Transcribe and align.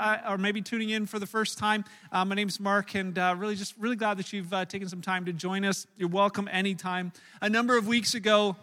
uh, 0.00 0.16
or 0.30 0.38
maybe 0.38 0.62
tuning 0.62 0.90
in 0.90 1.06
for 1.06 1.18
the 1.18 1.26
first 1.26 1.58
time, 1.58 1.84
uh, 2.10 2.24
my 2.24 2.34
name's 2.34 2.58
Mark, 2.58 2.94
and 2.94 3.18
uh, 3.18 3.34
really 3.38 3.54
just 3.54 3.74
really 3.78 3.96
glad 3.96 4.16
that 4.16 4.32
you've 4.32 4.52
uh, 4.52 4.64
taken 4.64 4.88
some 4.88 5.02
time 5.02 5.26
to 5.26 5.32
join 5.32 5.64
us. 5.64 5.86
You're 5.98 6.08
welcome 6.08 6.48
anytime. 6.50 7.12
A 7.42 7.50
number 7.50 7.76
of 7.76 7.86
weeks 7.86 8.14
ago, 8.14 8.56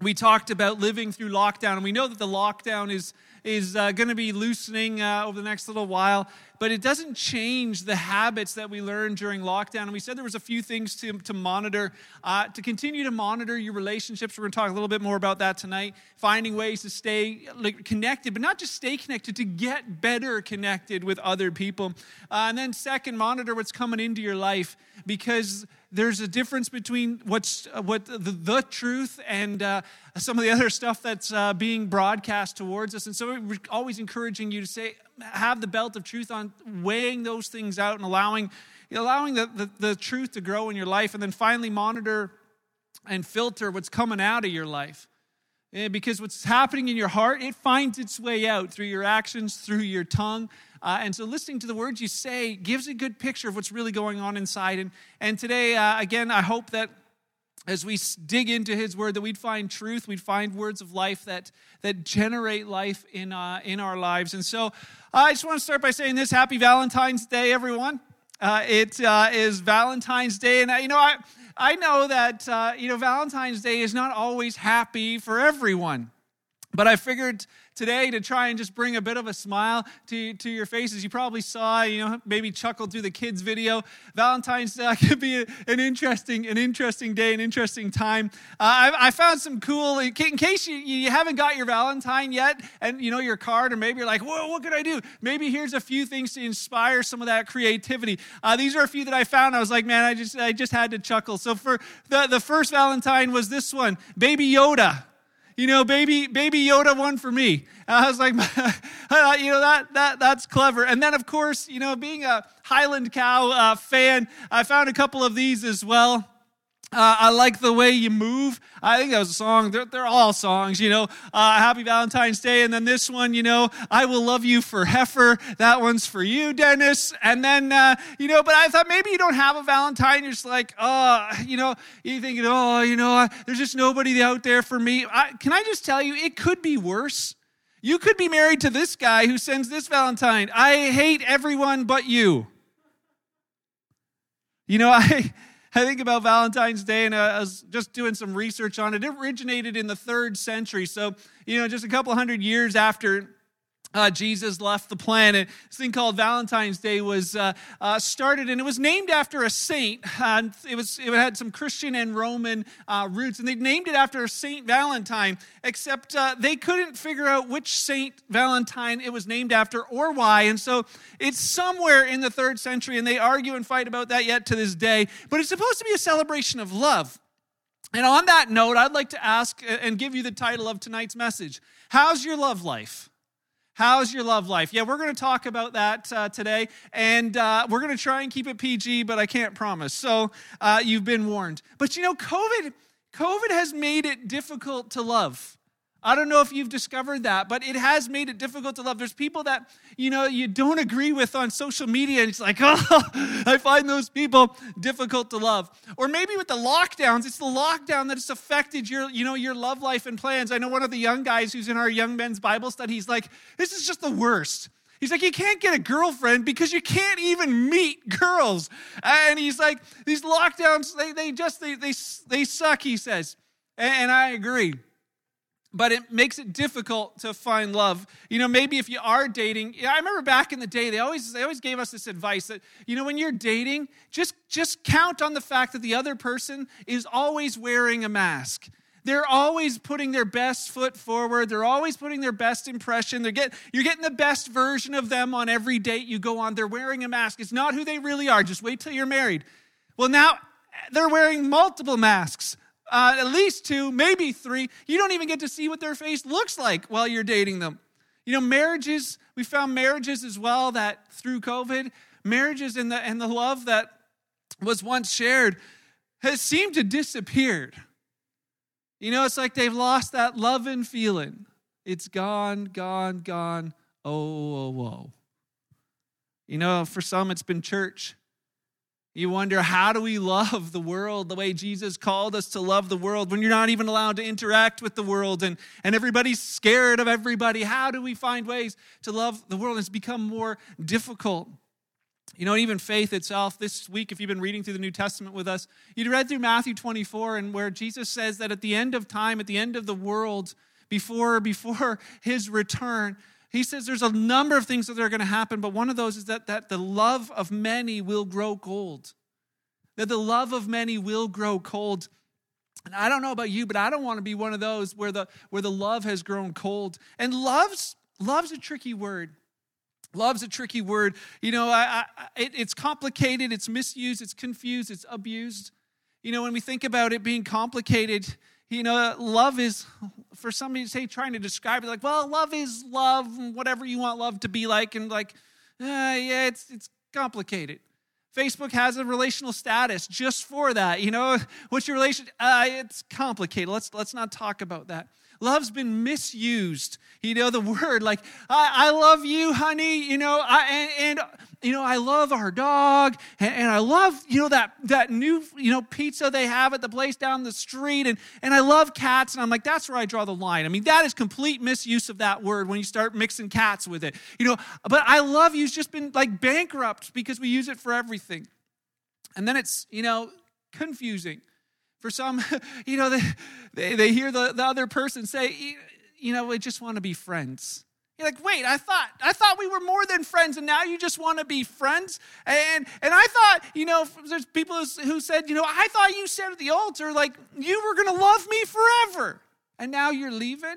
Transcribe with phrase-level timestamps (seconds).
[0.00, 3.12] we talked about living through lockdown, and we know that the lockdown is
[3.44, 6.28] is uh, going to be loosening uh, over the next little while,
[6.58, 9.82] but it doesn't change the habits that we learned during lockdown.
[9.82, 11.92] And we said there was a few things to, to monitor.
[12.22, 15.16] Uh, to continue to monitor your relationships, we're going to talk a little bit more
[15.16, 15.94] about that tonight.
[16.16, 21.02] Finding ways to stay like, connected, but not just stay connected, to get better connected
[21.02, 21.94] with other people.
[22.30, 27.20] Uh, and then second, monitor what's coming into your life because there's a difference between
[27.24, 29.82] what's uh, what the, the truth and uh,
[30.16, 33.06] some of the other stuff that's uh, being broadcast towards us.
[33.06, 37.22] And so we're always encouraging you to say have the belt of truth on weighing
[37.22, 38.50] those things out and allowing
[38.90, 41.14] allowing the, the, the truth to grow in your life.
[41.14, 42.32] And then finally monitor
[43.06, 45.08] and filter what's coming out of your life.
[45.72, 49.56] Yeah, because what's happening in your heart it finds its way out through your actions
[49.56, 50.50] through your tongue
[50.82, 53.70] uh, and so listening to the words you say gives a good picture of what's
[53.70, 54.80] really going on inside.
[54.80, 56.90] And, and today, uh, again, I hope that
[57.68, 61.24] as we dig into his word that we'd find truth we'd find words of life
[61.26, 64.34] that that generate life in uh, in our lives.
[64.34, 64.72] And so
[65.14, 68.00] i just want to start by saying this happy valentine's day everyone.
[68.40, 70.62] Uh, it uh, is valentine's day.
[70.62, 71.16] And uh, you know i
[71.56, 76.10] i know that uh, you know valentine's day is not always happy for everyone.
[76.74, 80.34] But i figured today to try and just bring a bit of a smile to,
[80.34, 81.02] to your faces.
[81.02, 83.82] You probably saw, you know, maybe chuckled through the kids' video.
[84.14, 88.30] Valentine's Day could be an interesting, an interesting day, an interesting time.
[88.60, 92.60] Uh, I, I, found some cool, in case you, you haven't got your Valentine yet
[92.80, 95.00] and, you know, your card, or maybe you're like, whoa, what could I do?
[95.20, 98.18] Maybe here's a few things to inspire some of that creativity.
[98.42, 99.56] Uh, these are a few that I found.
[99.56, 101.38] I was like, man, I just, I just had to chuckle.
[101.38, 105.04] So for the, the first Valentine was this one, Baby Yoda
[105.56, 107.66] you know, baby, baby Yoda one for me.
[107.86, 108.32] I was like,
[109.40, 110.84] you know, that, that, that's clever.
[110.84, 114.92] And then, of course, you know, being a Highland Cow uh, fan, I found a
[114.92, 116.28] couple of these as well.
[116.92, 118.60] Uh, I like the way you move.
[118.82, 119.70] I think that was a song.
[119.70, 121.08] They're, they're all songs, you know.
[121.32, 122.62] Uh, Happy Valentine's Day.
[122.64, 125.38] And then this one, you know, I will love you for heifer.
[125.56, 127.14] That one's for you, Dennis.
[127.22, 130.22] And then, uh, you know, but I thought maybe you don't have a Valentine.
[130.22, 134.42] You're just like, oh, you know, you thinking, oh, you know, there's just nobody out
[134.42, 135.06] there for me.
[135.10, 137.34] I, can I just tell you, it could be worse.
[137.80, 140.50] You could be married to this guy who sends this Valentine.
[140.54, 142.48] I hate everyone but you.
[144.66, 145.32] You know, I
[145.74, 149.02] I think about Valentine's Day and uh, I was just doing some research on it.
[149.02, 150.84] It originated in the third century.
[150.84, 151.14] So,
[151.46, 153.30] you know, just a couple hundred years after
[153.94, 155.48] uh, Jesus left the planet.
[155.68, 159.50] This thing called Valentine's Day was uh, uh, started, and it was named after a
[159.50, 160.04] saint.
[160.68, 164.26] it was it had some Christian and Roman uh, roots, and they named it after
[164.28, 165.38] Saint Valentine.
[165.64, 170.42] Except uh, they couldn't figure out which Saint Valentine it was named after or why,
[170.42, 170.86] and so
[171.18, 174.56] it's somewhere in the third century, and they argue and fight about that yet to
[174.56, 175.06] this day.
[175.28, 177.18] But it's supposed to be a celebration of love.
[177.94, 181.14] And on that note, I'd like to ask and give you the title of tonight's
[181.14, 181.60] message:
[181.90, 183.10] How's your love life?
[183.74, 184.74] How's your love life?
[184.74, 188.20] Yeah, we're going to talk about that uh, today, and uh, we're going to try
[188.20, 189.94] and keep it PG, but I can't promise.
[189.94, 191.62] So uh, you've been warned.
[191.78, 192.74] But you know, COVID,
[193.14, 195.56] COVID has made it difficult to love.
[196.04, 198.98] I don't know if you've discovered that, but it has made it difficult to love.
[198.98, 202.58] There's people that, you know, you don't agree with on social media, and it's like,
[202.60, 205.70] oh, I find those people difficult to love.
[205.96, 209.54] Or maybe with the lockdowns, it's the lockdown that has affected your, you know, your
[209.54, 210.50] love life and plans.
[210.50, 213.08] I know one of the young guys who's in our young men's Bible study, he's
[213.08, 214.70] like, this is just the worst.
[214.98, 218.70] He's like, you can't get a girlfriend because you can't even meet girls.
[219.04, 221.92] And he's like, these lockdowns, they, they just, they, they,
[222.28, 223.36] they suck, he says.
[223.78, 224.74] And, and I agree
[225.74, 228.06] but it makes it difficult to find love.
[228.28, 231.32] You know, maybe if you are dating, I remember back in the day, they always
[231.32, 235.22] they always gave us this advice that, you know, when you're dating, just just count
[235.22, 238.68] on the fact that the other person is always wearing a mask.
[239.04, 241.48] They're always putting their best foot forward.
[241.48, 243.22] They're always putting their best impression.
[243.22, 246.54] They're get, you're getting the best version of them on every date you go on.
[246.54, 247.40] They're wearing a mask.
[247.40, 248.44] It's not who they really are.
[248.44, 249.44] Just wait till you're married.
[249.96, 250.38] Well, now
[250.92, 252.56] they're wearing multiple masks
[252.92, 254.68] uh, at least two, maybe three.
[254.86, 257.80] You don't even get to see what their face looks like while you're dating them.
[258.26, 261.90] You know, marriages, we found marriages as well that through COVID,
[262.22, 263.90] marriages and the, and the love that
[264.60, 265.56] was once shared
[266.20, 267.74] has seemed to disappeared.
[269.00, 271.46] You know, it's like they've lost that love and feeling.
[271.84, 273.74] It's gone, gone, gone.
[274.04, 275.10] Oh, oh, oh.
[276.46, 278.14] You know, for some, it's been church.
[279.14, 282.88] You wonder, how do we love the world the way Jesus called us to love
[282.88, 286.40] the world when you're not even allowed to interact with the world and, and everybody's
[286.40, 287.62] scared of everybody?
[287.62, 289.76] How do we find ways to love the world?
[289.76, 291.48] It's become more difficult.
[292.36, 295.34] You know, even faith itself, this week, if you've been reading through the New Testament
[295.34, 298.94] with us, you read through Matthew 24 and where Jesus says that at the end
[298.94, 300.54] of time, at the end of the world,
[300.88, 303.18] before, before his return,
[303.52, 305.96] he says there's a number of things that are going to happen, but one of
[305.96, 309.12] those is that, that the love of many will grow cold.
[309.96, 312.08] That the love of many will grow cold.
[312.86, 314.96] And I don't know about you, but I don't want to be one of those
[314.96, 316.98] where the where the love has grown cold.
[317.18, 319.36] And love's love's a tricky word.
[320.14, 321.14] Love's a tricky word.
[321.40, 325.70] You know, I, I, it, it's complicated, it's misused, it's confused, it's abused.
[326.22, 328.36] You know, when we think about it being complicated,
[328.72, 329.86] you know, love is,
[330.34, 333.98] for somebody to say, trying to describe it, like, well, love is love, whatever you
[333.98, 335.34] want love to be like, and like,
[335.80, 337.80] uh, yeah, it's, it's complicated.
[338.36, 341.00] Facebook has a relational status just for that.
[341.00, 341.36] You know,
[341.68, 342.26] what's your relation?
[342.40, 343.68] Uh, it's complicated.
[343.68, 345.08] Let's let's not talk about that.
[345.42, 346.98] Love's been misused.
[347.20, 350.08] You know, the word like I, I love you, honey.
[350.08, 351.28] You know, I and, and
[351.62, 355.44] you know, I love our dog, and, and, I love, you know, that that new,
[355.56, 358.94] you know, pizza they have at the place down the street, and and I love
[358.94, 360.64] cats, and I'm like, that's where I draw the line.
[360.64, 364.04] I mean, that is complete misuse of that word when you start mixing cats with
[364.04, 364.56] it, you know.
[364.88, 368.46] But I love you's just been like bankrupt because we use it for everything,
[369.36, 370.30] and then it's you know
[370.72, 371.42] confusing
[372.02, 372.44] for some.
[372.84, 373.20] You know, they
[373.74, 375.54] they, they hear the, the other person say,
[376.18, 377.84] you know, we just want to be friends.
[378.18, 380.98] You're like, wait, I thought I thought we were more than friends, and now you
[380.98, 382.18] just want to be friends.
[382.44, 386.26] And and I thought, you know, there's people who said, you know, I thought you
[386.26, 389.40] said at the altar like you were going to love me forever,
[389.78, 390.76] and now you're leaving.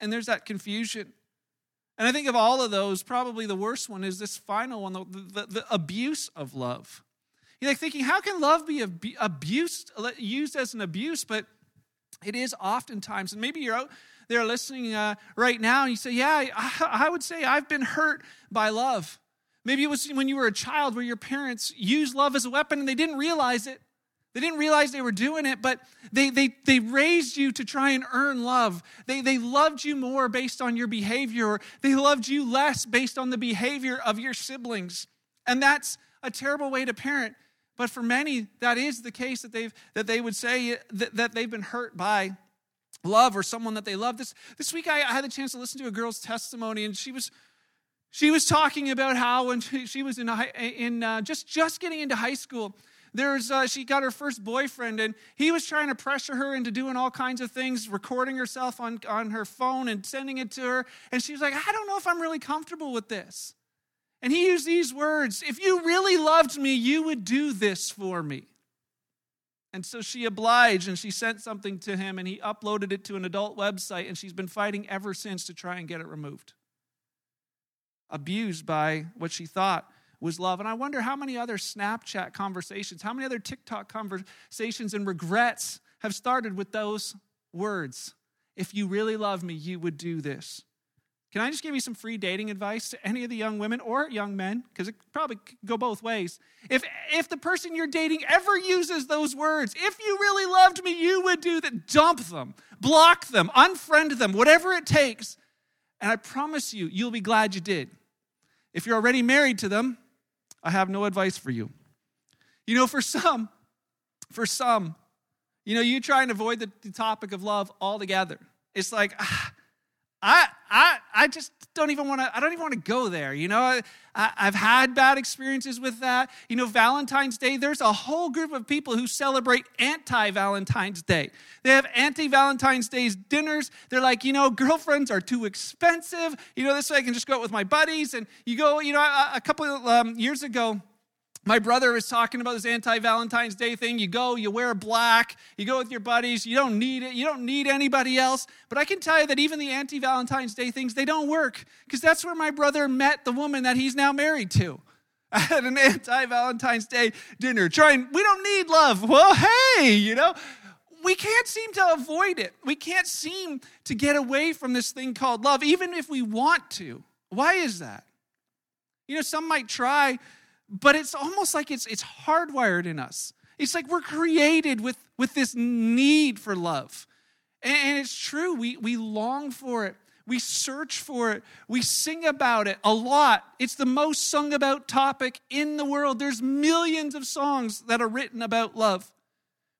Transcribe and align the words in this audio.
And 0.00 0.12
there's 0.12 0.26
that 0.26 0.46
confusion. 0.46 1.12
And 1.98 2.06
I 2.06 2.12
think 2.12 2.28
of 2.28 2.36
all 2.36 2.62
of 2.62 2.70
those, 2.70 3.02
probably 3.02 3.46
the 3.46 3.56
worst 3.56 3.88
one 3.88 4.04
is 4.04 4.20
this 4.20 4.36
final 4.36 4.82
one, 4.82 4.92
the, 4.92 5.04
the, 5.04 5.46
the 5.46 5.64
abuse 5.68 6.30
of 6.36 6.54
love. 6.54 7.02
You're 7.60 7.70
like 7.70 7.78
thinking, 7.78 8.04
how 8.04 8.20
can 8.20 8.40
love 8.40 8.66
be 8.66 8.84
abused, 9.18 9.92
used 10.16 10.56
as 10.56 10.74
an 10.74 10.80
abuse? 10.80 11.24
But 11.24 11.46
it 12.24 12.34
is 12.34 12.54
oftentimes, 12.60 13.32
and 13.32 13.40
maybe 13.40 13.60
you're 13.60 13.74
out 13.74 13.90
there 14.28 14.44
listening 14.44 14.94
uh, 14.94 15.14
right 15.36 15.60
now 15.60 15.82
and 15.82 15.90
you 15.90 15.96
say, 15.96 16.12
Yeah, 16.12 16.46
I, 16.54 17.06
I 17.06 17.10
would 17.10 17.22
say 17.22 17.44
I've 17.44 17.68
been 17.68 17.82
hurt 17.82 18.22
by 18.50 18.68
love. 18.68 19.18
Maybe 19.64 19.82
it 19.82 19.90
was 19.90 20.08
when 20.12 20.28
you 20.28 20.36
were 20.36 20.46
a 20.46 20.52
child 20.52 20.94
where 20.94 21.04
your 21.04 21.16
parents 21.16 21.72
used 21.76 22.14
love 22.14 22.36
as 22.36 22.44
a 22.44 22.50
weapon 22.50 22.78
and 22.80 22.88
they 22.88 22.94
didn't 22.94 23.18
realize 23.18 23.66
it. 23.66 23.80
They 24.34 24.40
didn't 24.40 24.58
realize 24.58 24.92
they 24.92 25.02
were 25.02 25.10
doing 25.10 25.46
it, 25.46 25.60
but 25.62 25.80
they, 26.12 26.30
they, 26.30 26.54
they 26.64 26.78
raised 26.78 27.36
you 27.36 27.50
to 27.52 27.64
try 27.64 27.90
and 27.90 28.04
earn 28.12 28.44
love. 28.44 28.82
They, 29.06 29.20
they 29.20 29.36
loved 29.36 29.84
you 29.84 29.96
more 29.96 30.28
based 30.28 30.62
on 30.62 30.76
your 30.76 30.86
behavior, 30.86 31.46
or 31.46 31.60
they 31.80 31.94
loved 31.94 32.28
you 32.28 32.48
less 32.48 32.86
based 32.86 33.18
on 33.18 33.30
the 33.30 33.38
behavior 33.38 33.96
of 33.96 34.18
your 34.18 34.34
siblings. 34.34 35.06
And 35.46 35.62
that's 35.62 35.98
a 36.22 36.30
terrible 36.30 36.70
way 36.70 36.84
to 36.84 36.94
parent. 36.94 37.34
But 37.78 37.88
for 37.88 38.02
many, 38.02 38.48
that 38.60 38.76
is 38.76 39.00
the 39.00 39.12
case 39.12 39.40
that, 39.42 39.52
they've, 39.52 39.72
that 39.94 40.06
they 40.06 40.20
would 40.20 40.36
say 40.36 40.76
that, 40.92 41.14
that 41.14 41.32
they've 41.32 41.50
been 41.50 41.62
hurt 41.62 41.96
by 41.96 42.32
love 43.04 43.36
or 43.36 43.42
someone 43.42 43.74
that 43.74 43.84
they 43.84 43.96
love. 43.96 44.18
This, 44.18 44.34
this 44.58 44.74
week 44.74 44.88
I, 44.88 44.98
I 44.98 45.12
had 45.12 45.24
the 45.24 45.28
chance 45.28 45.52
to 45.52 45.58
listen 45.58 45.80
to 45.80 45.86
a 45.86 45.90
girl's 45.92 46.20
testimony, 46.20 46.84
and 46.84 46.94
she 46.96 47.12
was 47.12 47.30
she 48.10 48.30
was 48.30 48.46
talking 48.46 48.90
about 48.90 49.16
how 49.16 49.48
when 49.48 49.60
she, 49.60 50.02
was 50.02 50.18
in, 50.18 50.30
in 50.58 51.02
uh, 51.02 51.20
just 51.20 51.46
just 51.46 51.78
getting 51.80 52.00
into 52.00 52.16
high 52.16 52.34
school 52.34 52.74
there's 53.14 53.50
uh, 53.50 53.66
she 53.66 53.84
got 53.84 54.02
her 54.02 54.10
first 54.10 54.42
boyfriend 54.42 54.98
and 54.98 55.14
he 55.34 55.50
was 55.50 55.66
trying 55.66 55.88
to 55.88 55.94
pressure 55.94 56.36
her 56.36 56.54
into 56.54 56.70
doing 56.70 56.96
all 56.96 57.10
kinds 57.10 57.40
of 57.40 57.50
things 57.50 57.88
recording 57.88 58.36
herself 58.36 58.80
on, 58.80 58.98
on 59.08 59.30
her 59.30 59.44
phone 59.44 59.88
and 59.88 60.04
sending 60.04 60.38
it 60.38 60.50
to 60.52 60.62
her 60.62 60.86
and 61.12 61.22
she 61.22 61.32
was 61.32 61.40
like 61.40 61.54
i 61.54 61.72
don't 61.72 61.86
know 61.86 61.98
if 61.98 62.06
i'm 62.06 62.20
really 62.20 62.38
comfortable 62.38 62.92
with 62.92 63.08
this 63.08 63.54
and 64.22 64.32
he 64.32 64.46
used 64.46 64.66
these 64.66 64.92
words 64.92 65.42
if 65.46 65.60
you 65.60 65.84
really 65.84 66.16
loved 66.16 66.58
me 66.58 66.74
you 66.74 67.02
would 67.02 67.24
do 67.24 67.52
this 67.52 67.90
for 67.90 68.22
me 68.22 68.48
and 69.72 69.84
so 69.84 70.00
she 70.00 70.24
obliged 70.24 70.88
and 70.88 70.98
she 70.98 71.10
sent 71.10 71.40
something 71.40 71.78
to 71.80 71.96
him 71.96 72.18
and 72.18 72.26
he 72.26 72.38
uploaded 72.38 72.90
it 72.92 73.04
to 73.04 73.16
an 73.16 73.24
adult 73.24 73.56
website 73.56 74.08
and 74.08 74.16
she's 74.16 74.32
been 74.32 74.48
fighting 74.48 74.88
ever 74.88 75.12
since 75.12 75.44
to 75.46 75.54
try 75.54 75.78
and 75.78 75.88
get 75.88 76.00
it 76.00 76.06
removed. 76.06 76.54
Abused 78.08 78.64
by 78.64 79.06
what 79.16 79.30
she 79.30 79.44
thought 79.44 79.88
was 80.20 80.40
love. 80.40 80.60
And 80.60 80.68
I 80.68 80.72
wonder 80.72 81.02
how 81.02 81.16
many 81.16 81.36
other 81.36 81.58
Snapchat 81.58 82.32
conversations, 82.32 83.02
how 83.02 83.12
many 83.12 83.26
other 83.26 83.38
TikTok 83.38 83.92
conversations 83.92 84.94
and 84.94 85.06
regrets 85.06 85.80
have 86.00 86.14
started 86.14 86.56
with 86.56 86.72
those 86.72 87.14
words. 87.52 88.14
If 88.56 88.74
you 88.74 88.86
really 88.86 89.16
love 89.16 89.42
me, 89.42 89.52
you 89.52 89.78
would 89.78 89.98
do 89.98 90.22
this. 90.22 90.64
Can 91.30 91.42
I 91.42 91.50
just 91.50 91.62
give 91.62 91.74
you 91.74 91.80
some 91.80 91.94
free 91.94 92.16
dating 92.16 92.50
advice 92.50 92.88
to 92.90 93.06
any 93.06 93.22
of 93.22 93.30
the 93.30 93.36
young 93.36 93.58
women 93.58 93.80
or 93.80 94.08
young 94.08 94.34
men? 94.34 94.64
Because 94.72 94.88
it 94.88 94.94
probably 95.12 95.36
could 95.36 95.58
go 95.64 95.76
both 95.76 96.02
ways. 96.02 96.40
If, 96.70 96.82
if 97.12 97.28
the 97.28 97.36
person 97.36 97.76
you're 97.76 97.86
dating 97.86 98.24
ever 98.26 98.56
uses 98.56 99.06
those 99.06 99.36
words, 99.36 99.74
if 99.76 99.98
you 99.98 100.16
really 100.18 100.46
loved 100.50 100.82
me, 100.82 100.98
you 100.98 101.22
would 101.24 101.42
do 101.42 101.60
that. 101.60 101.86
Dump 101.86 102.20
them, 102.20 102.54
block 102.80 103.26
them, 103.26 103.50
unfriend 103.54 104.18
them, 104.18 104.32
whatever 104.32 104.72
it 104.72 104.86
takes. 104.86 105.36
And 106.00 106.10
I 106.10 106.16
promise 106.16 106.72
you, 106.72 106.88
you'll 106.90 107.10
be 107.10 107.20
glad 107.20 107.54
you 107.54 107.60
did. 107.60 107.90
If 108.72 108.86
you're 108.86 108.96
already 108.96 109.22
married 109.22 109.58
to 109.58 109.68
them, 109.68 109.98
I 110.62 110.70
have 110.70 110.88
no 110.88 111.04
advice 111.04 111.36
for 111.36 111.50
you. 111.50 111.70
You 112.66 112.74
know, 112.74 112.86
for 112.86 113.02
some, 113.02 113.50
for 114.32 114.46
some, 114.46 114.94
you 115.66 115.74
know, 115.74 115.80
you 115.82 116.00
try 116.00 116.22
and 116.22 116.30
avoid 116.30 116.60
the, 116.60 116.70
the 116.82 116.92
topic 116.92 117.32
of 117.32 117.42
love 117.42 117.70
altogether. 117.80 118.38
It's 118.74 118.92
like, 118.92 119.14
ah, 119.18 119.52
I, 120.22 120.48
I, 120.70 120.98
I 121.14 121.28
just 121.28 121.52
don't 121.74 121.90
even 121.90 122.08
want 122.08 122.20
to, 122.20 122.36
I 122.36 122.40
don't 122.40 122.52
even 122.52 122.62
want 122.62 122.74
to 122.74 122.78
go 122.78 123.08
there. 123.08 123.32
You 123.32 123.48
know, 123.48 123.60
I, 123.60 123.82
I've 124.14 124.54
had 124.54 124.94
bad 124.94 125.16
experiences 125.16 125.78
with 125.78 126.00
that. 126.00 126.30
You 126.48 126.56
know, 126.56 126.66
Valentine's 126.66 127.38
Day, 127.38 127.56
there's 127.56 127.80
a 127.80 127.92
whole 127.92 128.30
group 128.30 128.52
of 128.52 128.66
people 128.66 128.96
who 128.96 129.06
celebrate 129.06 129.64
anti 129.78 130.30
Valentine's 130.30 131.02
Day. 131.02 131.30
They 131.62 131.70
have 131.70 131.86
anti 131.94 132.28
Valentine's 132.28 132.88
Day 132.88 133.08
dinners. 133.08 133.70
They're 133.88 134.00
like, 134.00 134.24
you 134.24 134.32
know, 134.32 134.50
girlfriends 134.50 135.10
are 135.10 135.20
too 135.20 135.44
expensive. 135.44 136.34
You 136.56 136.64
know, 136.64 136.74
this 136.74 136.90
way 136.90 136.98
I 136.98 137.02
can 137.02 137.14
just 137.14 137.26
go 137.26 137.34
out 137.36 137.40
with 137.40 137.52
my 137.52 137.64
buddies. 137.64 138.14
And 138.14 138.26
you 138.44 138.56
go, 138.56 138.80
you 138.80 138.92
know, 138.92 139.00
a, 139.00 139.32
a 139.36 139.40
couple 139.40 139.66
of 139.66 139.86
um, 139.86 140.18
years 140.18 140.42
ago, 140.42 140.80
my 141.48 141.58
brother 141.58 141.92
was 141.92 142.06
talking 142.06 142.42
about 142.42 142.52
this 142.52 142.66
anti 142.66 142.98
Valentine's 142.98 143.54
Day 143.54 143.74
thing. 143.74 143.98
You 143.98 144.06
go, 144.06 144.36
you 144.36 144.50
wear 144.50 144.74
black, 144.74 145.38
you 145.56 145.64
go 145.64 145.78
with 145.78 145.90
your 145.90 145.98
buddies, 145.98 146.44
you 146.44 146.54
don't 146.54 146.78
need 146.78 147.02
it, 147.02 147.14
you 147.14 147.24
don't 147.24 147.46
need 147.46 147.66
anybody 147.66 148.18
else. 148.18 148.46
But 148.68 148.76
I 148.76 148.84
can 148.84 149.00
tell 149.00 149.18
you 149.18 149.26
that 149.28 149.38
even 149.38 149.58
the 149.58 149.70
anti 149.70 149.98
Valentine's 149.98 150.54
Day 150.54 150.70
things, 150.70 150.92
they 150.92 151.06
don't 151.06 151.26
work 151.26 151.64
because 151.86 152.02
that's 152.02 152.22
where 152.22 152.34
my 152.34 152.50
brother 152.50 152.86
met 152.86 153.24
the 153.24 153.32
woman 153.32 153.62
that 153.62 153.78
he's 153.78 153.94
now 153.94 154.12
married 154.12 154.50
to. 154.52 154.78
At 155.32 155.64
an 155.64 155.78
anti 155.78 156.26
Valentine's 156.26 156.86
Day 156.86 157.12
dinner, 157.40 157.70
trying, 157.70 158.08
we 158.12 158.22
don't 158.22 158.42
need 158.42 158.68
love. 158.68 159.08
Well, 159.08 159.34
hey, 159.34 159.94
you 159.94 160.14
know, 160.14 160.34
we 161.02 161.14
can't 161.14 161.46
seem 161.46 161.72
to 161.72 161.92
avoid 161.94 162.38
it. 162.38 162.52
We 162.62 162.76
can't 162.76 163.06
seem 163.06 163.62
to 163.84 163.94
get 163.94 164.16
away 164.16 164.52
from 164.52 164.74
this 164.74 164.92
thing 164.92 165.14
called 165.14 165.44
love, 165.44 165.62
even 165.62 165.94
if 165.94 166.10
we 166.10 166.20
want 166.20 166.68
to. 166.72 167.02
Why 167.30 167.54
is 167.54 167.78
that? 167.78 168.04
You 169.06 169.16
know, 169.16 169.22
some 169.22 169.48
might 169.48 169.66
try 169.66 170.18
but 170.68 170.94
it's 170.94 171.14
almost 171.14 171.54
like 171.54 171.70
it's, 171.70 171.86
it's 171.86 172.04
hardwired 172.04 172.86
in 172.86 172.98
us. 172.98 173.32
It's 173.58 173.74
like 173.74 173.88
we're 173.88 174.00
created 174.00 174.80
with, 174.80 174.96
with 175.16 175.34
this 175.34 175.54
need 175.54 176.38
for 176.38 176.54
love. 176.54 177.06
And, 177.62 177.76
and 177.76 177.98
it's 177.98 178.16
true, 178.16 178.54
we, 178.54 178.76
we 178.76 178.96
long 178.96 179.50
for 179.50 179.86
it. 179.86 179.96
We 180.26 180.38
search 180.38 181.00
for 181.00 181.32
it. 181.32 181.42
We 181.68 181.80
sing 181.80 182.26
about 182.26 182.68
it 182.68 182.76
a 182.84 182.92
lot. 182.92 183.44
It's 183.58 183.74
the 183.74 183.86
most 183.86 184.28
sung 184.28 184.52
about 184.52 184.86
topic 184.86 185.40
in 185.48 185.78
the 185.78 185.86
world. 185.86 186.18
There's 186.18 186.42
millions 186.42 187.14
of 187.14 187.26
songs 187.26 187.80
that 187.88 188.02
are 188.02 188.08
written 188.08 188.42
about 188.42 188.76
love. 188.76 189.10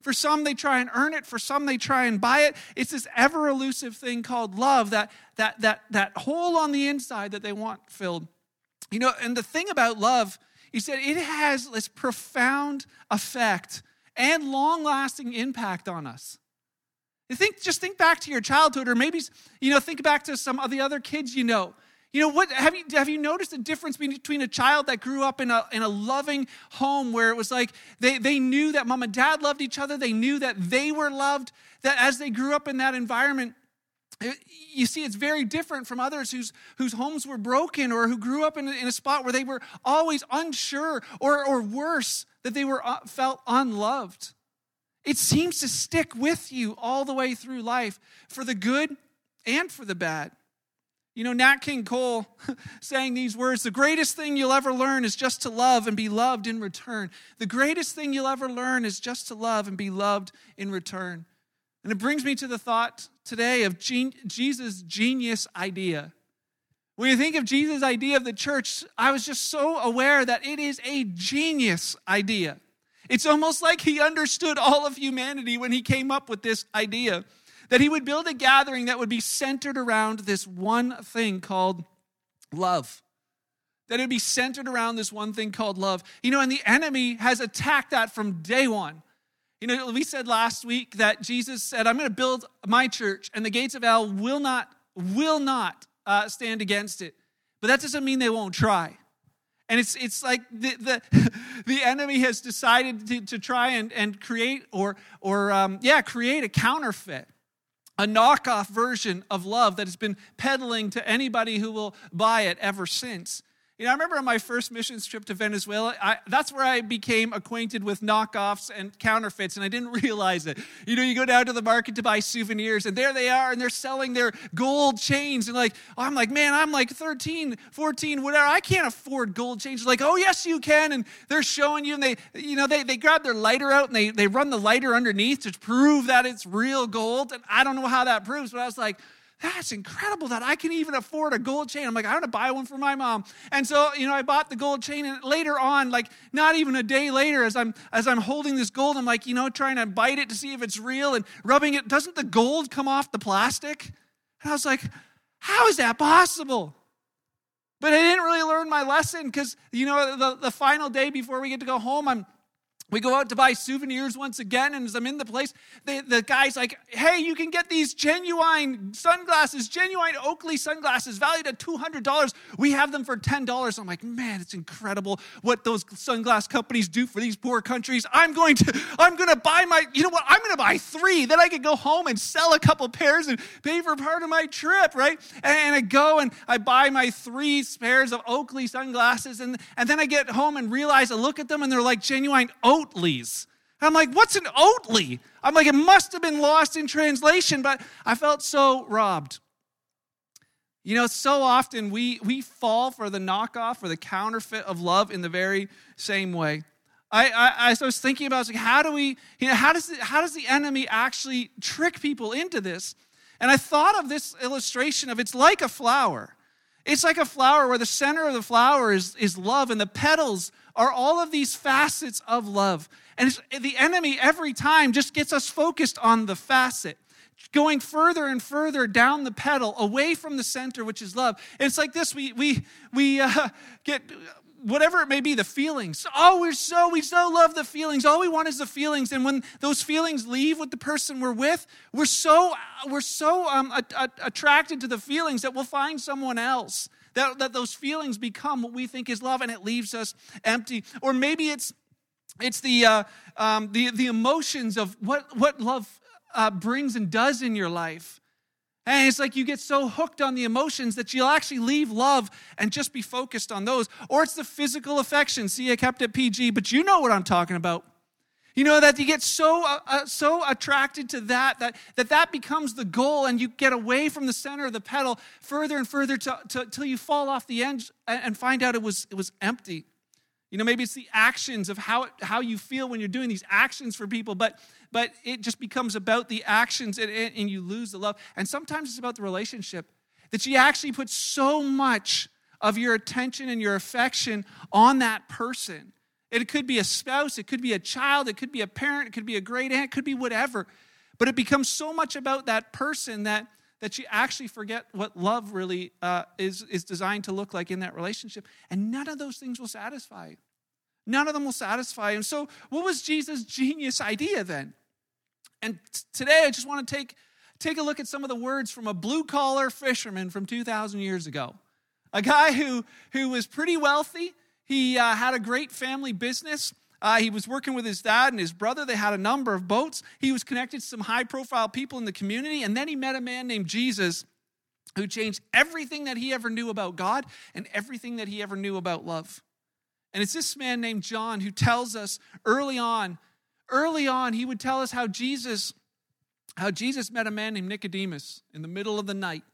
For 0.01 0.15
some, 0.15 0.45
they 0.45 0.55
try 0.55 0.81
and 0.81 0.89
earn 0.95 1.13
it. 1.13 1.27
For 1.27 1.39
some, 1.39 1.67
they 1.67 1.77
try 1.77 2.07
and 2.07 2.19
buy 2.19 2.41
it. 2.41 2.57
It's 2.77 2.93
this 2.93 3.07
ever 3.15 3.47
elusive 3.49 3.95
thing 3.95 4.23
called 4.23 4.59
love, 4.59 4.89
that, 4.91 5.11
that, 5.37 5.61
that, 5.61 5.83
that 5.91 6.17
hole 6.17 6.57
on 6.57 6.73
the 6.73 6.89
inside 6.89 7.33
that 7.33 7.43
they 7.43 7.53
want 7.53 7.81
filled. 7.91 8.27
You 8.91 9.01
know, 9.01 9.13
and 9.21 9.37
the 9.37 9.43
thing 9.43 9.69
about 9.69 9.99
love, 9.99 10.39
he 10.73 10.81
said, 10.81 10.99
it 10.99 11.17
has 11.17 11.71
this 11.71 11.89
profound 11.89 12.87
effect 13.11 13.83
and 14.17 14.51
long 14.51 14.85
lasting 14.85 15.33
impact 15.33 15.89
on 15.89 16.07
us. 16.07 16.39
Think, 17.31 17.61
just 17.61 17.81
think 17.81 17.99
back 17.99 18.21
to 18.21 18.31
your 18.31 18.41
childhood, 18.41 18.89
or 18.89 18.95
maybe, 18.95 19.21
you 19.61 19.71
know, 19.71 19.81
think 19.81 20.03
back 20.03 20.25
to 20.25 20.37
some 20.37 20.59
of 20.59 20.71
the 20.71 20.81
other 20.81 20.99
kids 20.99 21.35
you 21.35 21.45
know. 21.45 21.75
You 22.11 22.23
know, 22.23 22.29
what 22.31 22.51
have 22.51 22.75
you 22.75 22.85
have 22.93 23.11
you 23.11 23.19
noticed 23.19 23.51
the 23.51 23.59
difference 23.59 23.99
between 23.99 24.41
a 24.41 24.49
child 24.49 24.87
that 24.87 25.01
grew 25.01 25.23
up 25.23 25.43
in 25.43 25.51
a 25.51 25.67
in 25.73 25.83
a 25.83 25.89
loving 25.89 26.47
home 26.73 27.13
where 27.13 27.29
it 27.29 27.37
was 27.37 27.51
like 27.51 27.71
they, 28.01 28.17
they 28.17 28.39
knew 28.39 28.73
that 28.73 28.87
mom 28.87 29.03
and 29.03 29.13
dad 29.13 29.43
loved 29.43 29.61
each 29.61 29.79
other, 29.79 29.99
they 29.99 30.15
knew 30.15 30.39
that 30.39 30.57
they 30.59 30.91
were 30.91 31.11
loved, 31.11 31.53
that 31.83 31.99
as 32.01 32.19
they 32.19 32.31
grew 32.31 32.55
up 32.55 32.67
in 32.67 32.79
that 32.79 32.95
environment, 32.95 33.55
you 34.47 34.87
see 34.87 35.05
it's 35.05 35.15
very 35.15 35.45
different 35.45 35.87
from 35.87 36.01
others 36.01 36.31
whose, 36.31 36.53
whose 36.77 36.93
homes 36.93 37.27
were 37.27 37.39
broken 37.39 37.93
or 37.93 38.09
who 38.09 38.19
grew 38.19 38.45
up 38.45 38.57
in 38.57 38.67
a, 38.69 38.73
in 38.73 38.89
a 38.89 38.93
spot 38.93 39.23
where 39.25 39.33
they 39.33 39.45
were 39.45 39.61
always 39.85 40.25
unsure 40.31 41.03
or, 41.21 41.47
or 41.47 41.63
worse 41.63 42.27
that 42.43 42.55
they 42.55 42.65
were 42.65 42.85
uh, 42.87 42.99
felt 43.07 43.41
unloved 43.47 44.33
it 45.09 45.17
seems 45.17 45.61
to 45.61 45.69
stick 45.69 46.15
with 46.15 46.53
you 46.53 46.75
all 46.77 47.07
the 47.07 47.15
way 47.15 47.35
through 47.35 47.63
life 47.63 47.99
for 48.29 48.45
the 48.45 48.55
good 48.55 48.95
and 49.47 49.73
for 49.73 49.87
the 49.87 49.95
bad. 49.95 50.33
You 51.15 51.25
know, 51.25 51.33
Nat 51.33 51.57
King 51.63 51.85
Cole 51.85 52.27
saying 52.83 53.15
these 53.15 53.35
words 53.35 53.63
the 53.63 53.71
greatest 53.71 54.17
thing 54.17 54.37
you'll 54.37 54.53
ever 54.53 54.73
learn 54.73 55.07
is 55.07 55.17
just 55.17 55.41
to 55.43 55.51
love 55.51 55.87
and 55.87 55.97
be 55.97 56.11
loved 56.11 56.47
in 56.47 56.61
return. 56.61 57.11
The 57.39 57.47
greatest 57.47 57.95
thing 57.95 58.13
you'll 58.13 58.27
ever 58.27 58.51
learn 58.51 58.85
is 58.85 59.01
just 59.01 59.29
to 59.29 59.35
love 59.35 59.67
and 59.67 59.79
be 59.79 59.89
loved 59.89 60.31
in 60.59 60.71
return. 60.71 61.25
And 61.89 61.95
it 61.95 62.03
brings 62.03 62.23
me 62.23 62.35
to 62.35 62.47
the 62.47 62.59
thought 62.59 63.09
today 63.25 63.63
of 63.63 63.79
Jesus' 63.79 64.83
genius 64.83 65.49
idea. 65.57 66.13
When 66.97 67.09
you 67.09 67.17
think 67.17 67.35
of 67.35 67.47
Jesus' 67.47 67.83
idea 67.83 68.19
of 68.19 68.25
the 68.25 68.35
church, 68.35 68.85
I 68.99 69.11
was 69.11 69.25
just 69.25 69.47
so 69.51 69.79
aware 69.79 70.23
that 70.23 70.45
it 70.45 70.59
is 70.59 70.83
a 70.85 71.05
genius 71.05 71.97
idea. 72.07 72.59
It's 73.09 73.25
almost 73.25 73.63
like 73.63 73.81
he 73.81 74.03
understood 74.03 74.59
all 74.59 74.87
of 74.87 74.99
humanity 74.99 75.57
when 75.57 75.73
he 75.73 75.81
came 75.81 76.11
up 76.11 76.29
with 76.29 76.43
this 76.43 76.67
idea 76.75 77.25
that 77.71 77.81
he 77.81 77.89
would 77.89 78.05
build 78.05 78.27
a 78.27 78.35
gathering 78.35 78.85
that 78.85 78.99
would 78.99 79.09
be 79.09 79.21
centered 79.21 79.79
around 79.79 80.19
this 80.19 80.47
one 80.47 80.95
thing 81.03 81.41
called 81.41 81.87
love. 82.53 83.03
That 83.89 83.99
it 83.99 84.03
would 84.03 84.11
be 84.11 84.19
centered 84.19 84.69
around 84.69 84.97
this 84.97 85.11
one 85.11 85.33
thing 85.33 85.53
called 85.53 85.79
love. 85.79 86.05
You 86.23 86.33
know, 86.33 86.43
and 86.43 86.53
the 86.53 86.61
enemy 86.67 87.15
has 87.15 87.41
attacked 87.41 87.93
that 87.93 88.15
from 88.15 88.43
day 88.43 88.69
one. 88.69 89.03
You 89.61 89.67
know, 89.67 89.91
we 89.91 90.05
said 90.05 90.29
last 90.29 90.65
week 90.65 90.99
that 90.99 91.21
Jesus 91.21 91.65
said, 91.65 91.87
I'm 91.87 91.97
going 91.97 92.09
to 92.09 92.15
build 92.15 92.45
my 92.67 92.87
church, 92.87 93.29
and 93.35 93.45
the 93.45 93.51
gates 93.51 93.75
of 93.75 93.83
hell 93.83 94.09
will 94.09 94.39
not, 94.39 94.71
will 94.95 95.41
not 95.41 95.87
uh, 96.07 96.29
stand 96.29 96.63
against 96.63 97.03
it. 97.03 97.15
But 97.61 97.69
that 97.69 97.81
doesn't 97.81 98.05
mean 98.05 98.21
they 98.21 98.31
won't 98.31 98.55
try. 98.55 98.97
And 99.69 99.81
it's, 99.81 99.97
it's 99.97 100.23
like 100.23 100.43
the, 100.53 100.77
the, 100.77 101.03
the 101.67 101.83
enemy 101.83 102.21
has 102.21 102.41
decided 102.41 103.07
to, 103.09 103.21
to 103.23 103.39
try 103.41 103.71
and, 103.71 103.93
and 103.93 104.21
create 104.21 104.65
or, 104.73 104.97
or 105.21 105.51
um, 105.51 105.81
yeah, 105.83 106.03
create 106.03 106.45
a 106.45 106.49
counterfeit, 106.49 107.27
a 107.99 108.07
knockoff 108.07 108.69
version 108.69 109.25
of 109.29 109.45
love 109.45 109.77
that 109.77 109.89
has 109.89 109.97
been 109.97 110.17
peddling 110.37 110.89
to 110.91 111.07
anybody 111.07 111.59
who 111.59 111.73
will 111.73 111.97
buy 112.13 112.43
it 112.43 112.59
ever 112.61 112.87
since. 112.87 113.43
You 113.79 113.85
know, 113.85 113.91
I 113.91 113.95
remember 113.95 114.17
on 114.17 114.25
my 114.25 114.39
first 114.39 114.73
missions 114.73 115.07
trip 115.07 115.25
to 115.27 115.35
Venezuela, 115.35 115.95
I, 116.03 116.17
that's 116.27 116.53
where 116.53 116.65
I 116.65 116.81
became 116.81 117.33
acquainted 117.33 117.85
with 117.85 118.01
knockoffs 118.01 118.73
and 118.77 118.99
counterfeits, 118.99 119.55
and 119.55 119.65
I 119.65 119.69
didn't 119.69 119.93
realize 120.03 120.47
it. 120.49 120.59
You 120.85 120.97
know, 120.97 121.03
you 121.03 121.15
go 121.15 121.25
down 121.25 121.47
to 121.47 121.53
the 121.53 121.63
market 121.63 121.95
to 121.95 122.03
buy 122.03 122.19
souvenirs, 122.19 122.87
and 122.87 122.99
there 122.99 123.13
they 123.13 123.29
are, 123.29 123.53
and 123.53 123.61
they're 123.61 123.71
selling 123.71 124.15
their 124.15 124.33
gold 124.53 124.99
chains. 124.99 125.47
And 125.47 125.57
like, 125.57 125.75
I'm 125.97 126.17
like, 126.17 126.29
man, 126.29 126.55
I'm 126.55 126.73
like 126.73 126.91
13, 126.91 127.57
14, 127.71 128.21
whatever. 128.21 128.47
I 128.47 128.59
can't 128.59 128.89
afford 128.89 129.35
gold 129.35 129.61
chains. 129.61 129.87
Like, 129.87 130.03
oh, 130.03 130.17
yes, 130.17 130.45
you 130.45 130.59
can. 130.59 130.91
And 130.91 131.05
they're 131.29 131.45
showing 131.45 131.85
you, 131.85 131.95
and 131.95 132.03
they, 132.03 132.17
you 132.35 132.57
know, 132.57 132.67
they, 132.67 132.83
they 132.83 132.97
grab 132.97 133.23
their 133.23 133.33
lighter 133.33 133.71
out 133.71 133.87
and 133.87 133.95
they, 133.95 134.11
they 134.11 134.27
run 134.27 134.51
the 134.51 134.59
lighter 134.59 134.93
underneath 134.93 135.43
to 135.43 135.57
prove 135.57 136.09
that 136.09 136.27
it's 136.27 136.45
real 136.45 136.89
gold. 136.89 137.31
And 137.31 137.45
I 137.49 137.63
don't 137.63 137.77
know 137.77 137.87
how 137.87 138.03
that 138.07 138.25
proves, 138.25 138.51
but 138.51 138.59
I 138.59 138.67
was 138.67 138.77
like, 138.77 138.99
that's 139.41 139.71
incredible 139.71 140.29
that 140.29 140.43
I 140.43 140.57
can 140.57 140.73
even 140.73 140.95
afford 140.95 141.33
a 141.33 141.39
gold 141.39 141.69
chain. 141.69 141.87
I'm 141.87 141.95
like, 141.95 142.05
I 142.05 142.13
want 142.13 142.25
to 142.25 142.31
buy 142.31 142.51
one 142.51 142.67
for 142.67 142.77
my 142.77 142.97
mom. 142.97 143.25
And 143.53 143.65
so, 143.67 143.95
you 143.95 144.07
know, 144.07 144.13
I 144.13 144.23
bought 144.23 144.51
the 144.51 144.57
gold 144.57 144.83
chain 144.83 145.07
and 145.07 145.23
later 145.23 145.59
on, 145.59 145.91
like 145.91 146.11
not 146.33 146.57
even 146.57 146.75
a 146.75 146.83
day 146.83 147.13
later, 147.13 147.45
as 147.45 147.55
I'm 147.55 147.73
as 147.93 148.09
I'm 148.09 148.21
holding 148.21 148.57
this 148.57 148.71
gold, 148.71 148.97
I'm 148.97 149.05
like, 149.05 149.27
you 149.27 149.35
know, 149.35 149.49
trying 149.49 149.77
to 149.77 149.87
bite 149.87 150.19
it 150.19 150.29
to 150.31 150.35
see 150.35 150.53
if 150.55 150.63
it's 150.63 150.79
real 150.79 151.15
and 151.15 151.25
rubbing 151.45 151.75
it. 151.75 151.87
Doesn't 151.87 152.17
the 152.17 152.25
gold 152.25 152.71
come 152.71 152.89
off 152.89 153.13
the 153.13 153.19
plastic? 153.19 153.93
And 154.43 154.51
I 154.51 154.53
was 154.53 154.65
like, 154.65 154.83
how 155.39 155.69
is 155.69 155.77
that 155.77 155.99
possible? 155.99 156.75
But 157.81 157.93
I 157.93 157.99
didn't 157.99 158.25
really 158.25 158.43
learn 158.43 158.69
my 158.69 158.83
lesson 158.83 159.27
because, 159.27 159.57
you 159.71 159.87
know, 159.87 160.17
the, 160.17 160.35
the 160.37 160.51
final 160.51 160.91
day 160.91 161.11
before 161.11 161.41
we 161.41 161.49
get 161.49 161.61
to 161.61 161.67
go 161.67 161.79
home, 161.79 162.09
I'm 162.09 162.27
we 162.91 163.01
go 163.01 163.15
out 163.15 163.29
to 163.29 163.37
buy 163.37 163.53
souvenirs 163.53 164.17
once 164.17 164.39
again, 164.39 164.75
and 164.75 164.87
as 164.87 164.95
I'm 164.95 165.07
in 165.07 165.19
the 165.19 165.27
place, 165.27 165.53
the, 165.85 166.03
the 166.07 166.23
guy's 166.23 166.57
like, 166.57 166.79
Hey, 166.89 167.19
you 167.19 167.35
can 167.35 167.51
get 167.51 167.69
these 167.69 167.93
genuine 167.93 168.95
sunglasses, 168.95 169.69
genuine 169.69 170.15
Oakley 170.25 170.57
sunglasses 170.57 171.19
valued 171.19 171.47
at 171.47 171.59
$200. 171.59 172.33
We 172.57 172.73
have 172.73 172.91
them 172.91 173.05
for 173.05 173.17
$10. 173.17 173.79
I'm 173.79 173.87
like, 173.87 174.03
Man, 174.03 174.41
it's 174.41 174.55
incredible 174.55 175.21
what 175.43 175.65
those 175.65 175.85
sunglass 175.85 176.49
companies 176.49 176.89
do 176.89 177.07
for 177.07 177.21
these 177.21 177.37
poor 177.37 177.61
countries. 177.61 178.07
I'm 178.11 178.33
going 178.33 178.55
to, 178.57 178.81
I'm 178.99 179.17
going 179.17 179.29
to 179.29 179.37
buy 179.37 179.67
my, 179.69 179.85
you 179.93 180.03
know 180.03 180.09
what? 180.09 180.25
I'm 180.27 180.39
going 180.39 180.53
to 180.53 180.57
buy 180.57 180.79
three. 180.79 181.27
Then 181.27 181.41
I 181.41 181.49
can 181.49 181.61
go 181.61 181.77
home 181.77 182.07
and 182.07 182.19
sell 182.19 182.55
a 182.55 182.59
couple 182.59 182.89
pairs 182.89 183.27
and 183.27 183.39
pay 183.63 183.83
for 183.83 183.97
part 183.97 184.23
of 184.23 184.31
my 184.31 184.47
trip, 184.47 184.95
right? 184.95 185.21
And, 185.43 185.69
I 185.75 185.83
go 185.83 186.21
and 186.21 186.33
I 186.47 186.57
buy 186.57 186.89
my 186.89 187.11
three 187.11 187.63
pairs 187.79 188.13
of 188.13 188.23
Oakley 188.27 188.67
sunglasses, 188.67 189.41
and, 189.41 189.59
and 189.77 189.89
then 189.89 190.01
I 190.01 190.07
get 190.07 190.31
home 190.31 190.57
and 190.57 190.73
realize 190.73 191.13
I 191.13 191.17
look 191.17 191.39
at 191.39 191.49
them 191.49 191.63
and 191.63 191.71
they're 191.71 191.83
like 191.83 192.01
genuine 192.01 192.51
Oakley 192.63 192.78
Oatleys. 192.85 193.47
I'm 193.81 193.93
like, 193.93 194.13
what's 194.13 194.37
an 194.37 194.45
Oatly? 194.45 195.21
I'm 195.43 195.55
like, 195.55 195.67
it 195.67 195.75
must 195.75 196.13
have 196.13 196.23
been 196.23 196.41
lost 196.41 196.77
in 196.77 196.87
translation, 196.87 197.63
but 197.63 197.81
I 198.05 198.15
felt 198.15 198.43
so 198.43 198.87
robbed. 198.87 199.39
You 200.83 200.95
know, 200.97 201.07
so 201.07 201.43
often 201.43 201.91
we, 201.91 202.19
we 202.25 202.41
fall 202.41 202.91
for 202.91 203.11
the 203.11 203.19
knockoff 203.19 203.83
or 203.83 203.89
the 203.89 203.97
counterfeit 203.97 204.65
of 204.65 204.81
love 204.81 205.11
in 205.11 205.21
the 205.21 205.29
very 205.29 205.69
same 205.97 206.33
way. 206.33 206.63
I, 207.11 207.31
I, 207.31 207.77
I 207.81 207.85
was 207.85 207.99
thinking 207.99 208.27
about, 208.27 208.49
like, 208.49 208.57
how 208.57 208.83
do 208.83 208.93
we, 208.93 209.17
you 209.39 209.49
know, 209.49 209.55
how 209.55 209.73
does, 209.73 209.87
the, 209.87 209.97
how 210.05 210.21
does 210.21 210.35
the 210.35 210.47
enemy 210.47 210.87
actually 210.89 211.51
trick 211.61 212.01
people 212.01 212.33
into 212.33 212.61
this? 212.61 212.95
And 213.41 213.51
I 213.51 213.57
thought 213.57 213.99
of 213.99 214.09
this 214.09 214.35
illustration 214.43 215.09
of 215.09 215.21
it's 215.21 215.35
like 215.35 215.63
a 215.63 215.69
flower. 215.69 216.35
It's 216.85 217.05
like 217.05 217.19
a 217.19 217.25
flower 217.25 217.69
where 217.69 217.79
the 217.79 217.87
center 217.87 218.27
of 218.27 218.35
the 218.35 218.43
flower 218.43 218.93
is, 218.93 219.15
is 219.17 219.39
love 219.39 219.71
and 219.71 219.81
the 219.81 219.87
petals 219.87 220.51
are 220.79 220.93
all 220.93 221.21
of 221.21 221.31
these 221.31 221.55
facets 221.55 222.23
of 222.27 222.47
love. 222.49 222.89
And 223.19 223.39
the 223.61 223.77
enemy 223.77 224.17
every 224.19 224.55
time 224.55 224.93
just 224.93 225.13
gets 225.13 225.33
us 225.33 225.51
focused 225.51 225.99
on 225.99 226.27
the 226.27 226.37
facet, 226.37 226.97
going 227.53 227.81
further 227.81 228.27
and 228.27 228.41
further 228.41 228.87
down 228.87 229.25
the 229.25 229.33
petal 229.33 229.75
away 229.77 230.15
from 230.15 230.37
the 230.37 230.45
center, 230.45 230.85
which 230.85 231.03
is 231.03 231.17
love. 231.17 231.37
And 231.59 231.67
it's 231.67 231.77
like 231.77 231.93
this: 231.93 232.15
we 232.15 232.33
we 232.33 232.65
we 232.95 233.21
uh, 233.21 233.49
get 233.85 234.03
whatever 234.63 235.01
it 235.01 235.09
may 235.09 235.21
be, 235.21 235.35
the 235.35 235.45
feelings. 235.45 236.07
Oh, 236.17 236.41
we're 236.41 236.53
so, 236.53 236.89
we 236.89 237.01
so 237.01 237.31
love 237.33 237.55
the 237.55 237.63
feelings. 237.63 238.05
All 238.05 238.19
we 238.19 238.27
want 238.27 238.49
is 238.49 238.59
the 238.59 238.67
feelings. 238.67 239.13
And 239.13 239.25
when 239.25 239.45
those 239.61 239.83
feelings 239.83 240.27
leave 240.27 240.59
with 240.59 240.73
the 240.73 240.77
person 240.77 241.21
we're 241.21 241.33
with, 241.33 241.65
we're 241.93 242.07
so, 242.07 242.55
we're 242.89 243.01
so 243.01 243.49
um, 243.49 243.71
a, 243.71 243.85
a, 243.97 244.11
attracted 244.25 244.81
to 244.81 244.89
the 244.89 244.99
feelings 244.99 245.43
that 245.43 245.55
we'll 245.55 245.63
find 245.63 246.01
someone 246.01 246.39
else 246.39 246.89
that, 247.19 247.39
that 247.41 247.53
those 247.53 247.75
feelings 247.75 248.17
become 248.17 248.63
what 248.63 248.73
we 248.73 248.87
think 248.87 249.11
is 249.11 249.23
love 249.23 249.41
and 249.41 249.51
it 249.51 249.65
leaves 249.65 249.93
us 249.93 250.15
empty. 250.45 250.85
Or 251.03 251.13
maybe 251.13 251.51
it's 251.51 251.73
it's 252.41 252.61
the 252.61 252.87
uh, 252.87 253.03
um, 253.37 253.73
the 253.73 253.91
the 253.91 254.07
emotions 254.07 254.77
of 254.77 254.97
what 255.01 255.37
what 255.37 255.61
love 255.61 256.01
uh, 256.35 256.51
brings 256.51 256.95
and 256.95 257.11
does 257.11 257.43
in 257.43 257.57
your 257.57 257.69
life. 257.69 258.21
And 258.87 259.07
it's 259.07 259.19
like 259.19 259.37
you 259.37 259.45
get 259.45 259.59
so 259.61 259.89
hooked 259.89 260.23
on 260.23 260.35
the 260.35 260.45
emotions 260.45 260.95
that 260.95 261.13
you'll 261.13 261.29
actually 261.29 261.59
leave 261.59 261.91
love 261.91 262.31
and 262.57 262.73
just 262.73 262.93
be 262.93 263.03
focused 263.03 263.53
on 263.53 263.67
those. 263.67 263.87
Or 264.09 264.23
it's 264.23 264.35
the 264.35 264.45
physical 264.45 264.99
affection. 264.99 265.49
See, 265.51 265.71
I 265.71 265.77
kept 265.77 266.01
it 266.01 266.15
PG, 266.15 266.53
but 266.53 266.73
you 266.73 266.83
know 266.83 267.01
what 267.01 267.13
I'm 267.13 267.25
talking 267.25 267.57
about. 267.57 267.85
You 268.55 268.65
know 268.65 268.81
that 268.81 268.99
you 268.99 269.05
get 269.07 269.23
so 269.23 269.65
uh, 269.65 269.79
uh, 269.87 270.07
so 270.07 270.43
attracted 270.49 271.09
to 271.11 271.21
that 271.23 271.61
that, 271.61 271.77
that 271.95 272.09
that 272.09 272.33
becomes 272.33 272.75
the 272.75 272.85
goal, 272.85 273.27
and 273.27 273.41
you 273.41 273.49
get 273.49 273.73
away 273.73 274.09
from 274.09 274.27
the 274.27 274.33
center 274.33 274.67
of 274.67 274.73
the 274.73 274.81
petal 274.81 275.21
further 275.41 275.77
and 275.77 275.87
further 275.87 276.17
to, 276.17 276.39
to, 276.49 276.67
till 276.67 276.85
you 276.85 276.99
fall 276.99 277.29
off 277.29 277.47
the 277.47 277.63
edge 277.63 277.93
and 278.09 278.37
find 278.37 278.63
out 278.63 278.75
it 278.75 278.83
was 278.83 279.07
it 279.11 279.15
was 279.15 279.31
empty. 279.41 279.85
You 280.51 280.57
know, 280.59 280.65
maybe 280.65 280.83
it's 280.83 280.95
the 280.95 281.09
actions 281.13 281.69
of 281.69 281.79
how 281.79 282.09
how 282.23 282.41
you 282.41 282.59
feel 282.59 282.89
when 282.89 283.01
you're 283.01 283.09
doing 283.09 283.29
these 283.29 283.45
actions 283.51 283.95
for 283.95 284.09
people, 284.09 284.35
but 284.35 284.59
but 284.91 285.11
it 285.23 285.41
just 285.41 285.61
becomes 285.61 285.95
about 285.95 286.29
the 286.29 286.43
actions 286.45 286.99
and, 286.99 287.11
and 287.11 287.51
you 287.51 287.61
lose 287.61 287.93
the 287.93 287.99
love. 287.99 288.17
And 288.35 288.49
sometimes 288.49 288.89
it's 288.89 288.99
about 288.99 289.17
the 289.17 289.23
relationship. 289.23 289.87
that 290.31 290.47
you 290.47 290.57
actually 290.57 290.93
put 290.93 291.11
so 291.11 291.63
much 291.63 292.29
of 292.61 292.77
your 292.77 292.95
attention 292.95 293.49
and 293.49 293.61
your 293.63 293.75
affection 293.75 294.45
on 294.73 294.99
that 294.99 295.29
person. 295.29 295.93
It 296.31 296.47
could 296.49 296.67
be 296.67 296.79
a 296.79 296.85
spouse, 296.85 297.39
it 297.39 297.47
could 297.47 297.63
be 297.63 297.73
a 297.73 297.79
child, 297.79 298.29
it 298.29 298.37
could 298.37 298.53
be 298.53 298.61
a 298.61 298.67
parent, 298.67 299.09
it 299.09 299.13
could 299.13 299.27
be 299.27 299.37
a 299.37 299.41
great 299.41 299.73
aunt, 299.73 299.85
it 299.85 299.91
could 299.91 300.05
be 300.05 300.15
whatever. 300.15 300.67
But 301.19 301.29
it 301.29 301.35
becomes 301.35 301.69
so 301.69 301.93
much 301.93 302.17
about 302.17 302.47
that 302.47 302.73
person 302.73 303.25
that, 303.25 303.47
that 303.81 303.99
you 303.99 304.05
actually 304.11 304.49
forget 304.49 304.87
what 304.93 305.17
love 305.17 305.53
really 305.53 305.93
uh, 306.03 306.25
is, 306.37 306.63
is 306.71 306.85
designed 306.85 307.25
to 307.25 307.33
look 307.33 307.55
like 307.55 307.71
in 307.71 307.81
that 307.81 307.95
relationship. 307.95 308.47
And 308.71 308.91
none 308.91 309.09
of 309.09 309.19
those 309.19 309.39
things 309.39 309.59
will 309.59 309.69
satisfy. 309.69 310.35
None 311.07 311.27
of 311.27 311.35
them 311.35 311.45
will 311.45 311.53
satisfy. 311.53 312.13
And 312.13 312.25
so, 312.25 312.49
what 312.69 312.85
was 312.85 313.01
Jesus' 313.01 313.45
genius 313.45 314.01
idea 314.01 314.45
then? 314.45 314.75
And 315.63 315.79
t- 315.93 316.03
today, 316.13 316.45
I 316.45 316.51
just 316.51 316.69
want 316.69 316.87
to 316.87 316.95
take, 316.95 317.15
take 317.59 317.79
a 317.79 317.83
look 317.83 317.99
at 317.99 318.07
some 318.07 318.23
of 318.23 318.29
the 318.29 318.37
words 318.37 318.71
from 318.71 318.87
a 318.87 318.95
blue 318.95 319.25
collar 319.25 319.71
fisherman 319.71 320.29
from 320.29 320.45
2,000 320.45 321.01
years 321.01 321.27
ago. 321.27 321.55
A 322.13 322.21
guy 322.21 322.53
who, 322.53 322.85
who 323.13 323.31
was 323.31 323.47
pretty 323.47 323.77
wealthy. 323.77 324.35
He 324.69 324.99
uh, 324.99 325.15
had 325.15 325.35
a 325.35 325.41
great 325.41 325.73
family 325.73 326.13
business. 326.13 326.75
Uh, 327.01 327.19
he 327.19 327.31
was 327.31 327.49
working 327.49 327.75
with 327.75 327.87
his 327.87 328.03
dad 328.03 328.33
and 328.33 328.41
his 328.41 328.53
brother. 328.53 328.85
They 328.85 328.97
had 328.97 329.15
a 329.15 329.19
number 329.19 329.55
of 329.55 329.67
boats. 329.67 330.03
He 330.19 330.31
was 330.31 330.45
connected 330.45 330.81
to 330.81 330.87
some 330.87 331.01
high 331.01 331.25
profile 331.25 331.69
people 331.69 331.99
in 331.99 332.05
the 332.05 332.13
community. 332.13 332.63
And 332.63 332.77
then 332.77 332.87
he 332.87 332.95
met 332.95 333.17
a 333.17 333.21
man 333.21 333.47
named 333.47 333.67
Jesus 333.67 334.25
who 334.97 335.07
changed 335.07 335.41
everything 335.55 336.05
that 336.05 336.17
he 336.17 336.33
ever 336.33 336.51
knew 336.51 336.71
about 336.71 336.97
God 336.97 337.25
and 337.55 337.67
everything 337.73 338.17
that 338.17 338.29
he 338.29 338.43
ever 338.43 338.57
knew 338.57 338.77
about 338.77 339.07
love. 339.07 339.43
And 340.13 340.23
it's 340.23 340.33
this 340.33 340.57
man 340.57 340.81
named 340.81 341.03
John 341.03 341.41
who 341.41 341.51
tells 341.51 341.95
us 341.95 342.19
early 342.45 342.79
on, 342.79 343.19
early 343.71 344.09
on, 344.09 344.33
he 344.33 344.45
would 344.45 344.61
tell 344.61 344.81
us 344.81 344.91
how 344.91 345.07
Jesus, 345.07 345.73
how 346.57 346.71
Jesus 346.71 347.11
met 347.11 347.27
a 347.27 347.31
man 347.31 347.55
named 347.55 347.69
Nicodemus 347.69 348.43
in 348.53 348.63
the 348.63 348.69
middle 348.69 348.99
of 348.99 349.07
the 349.07 349.15
night 349.15 349.45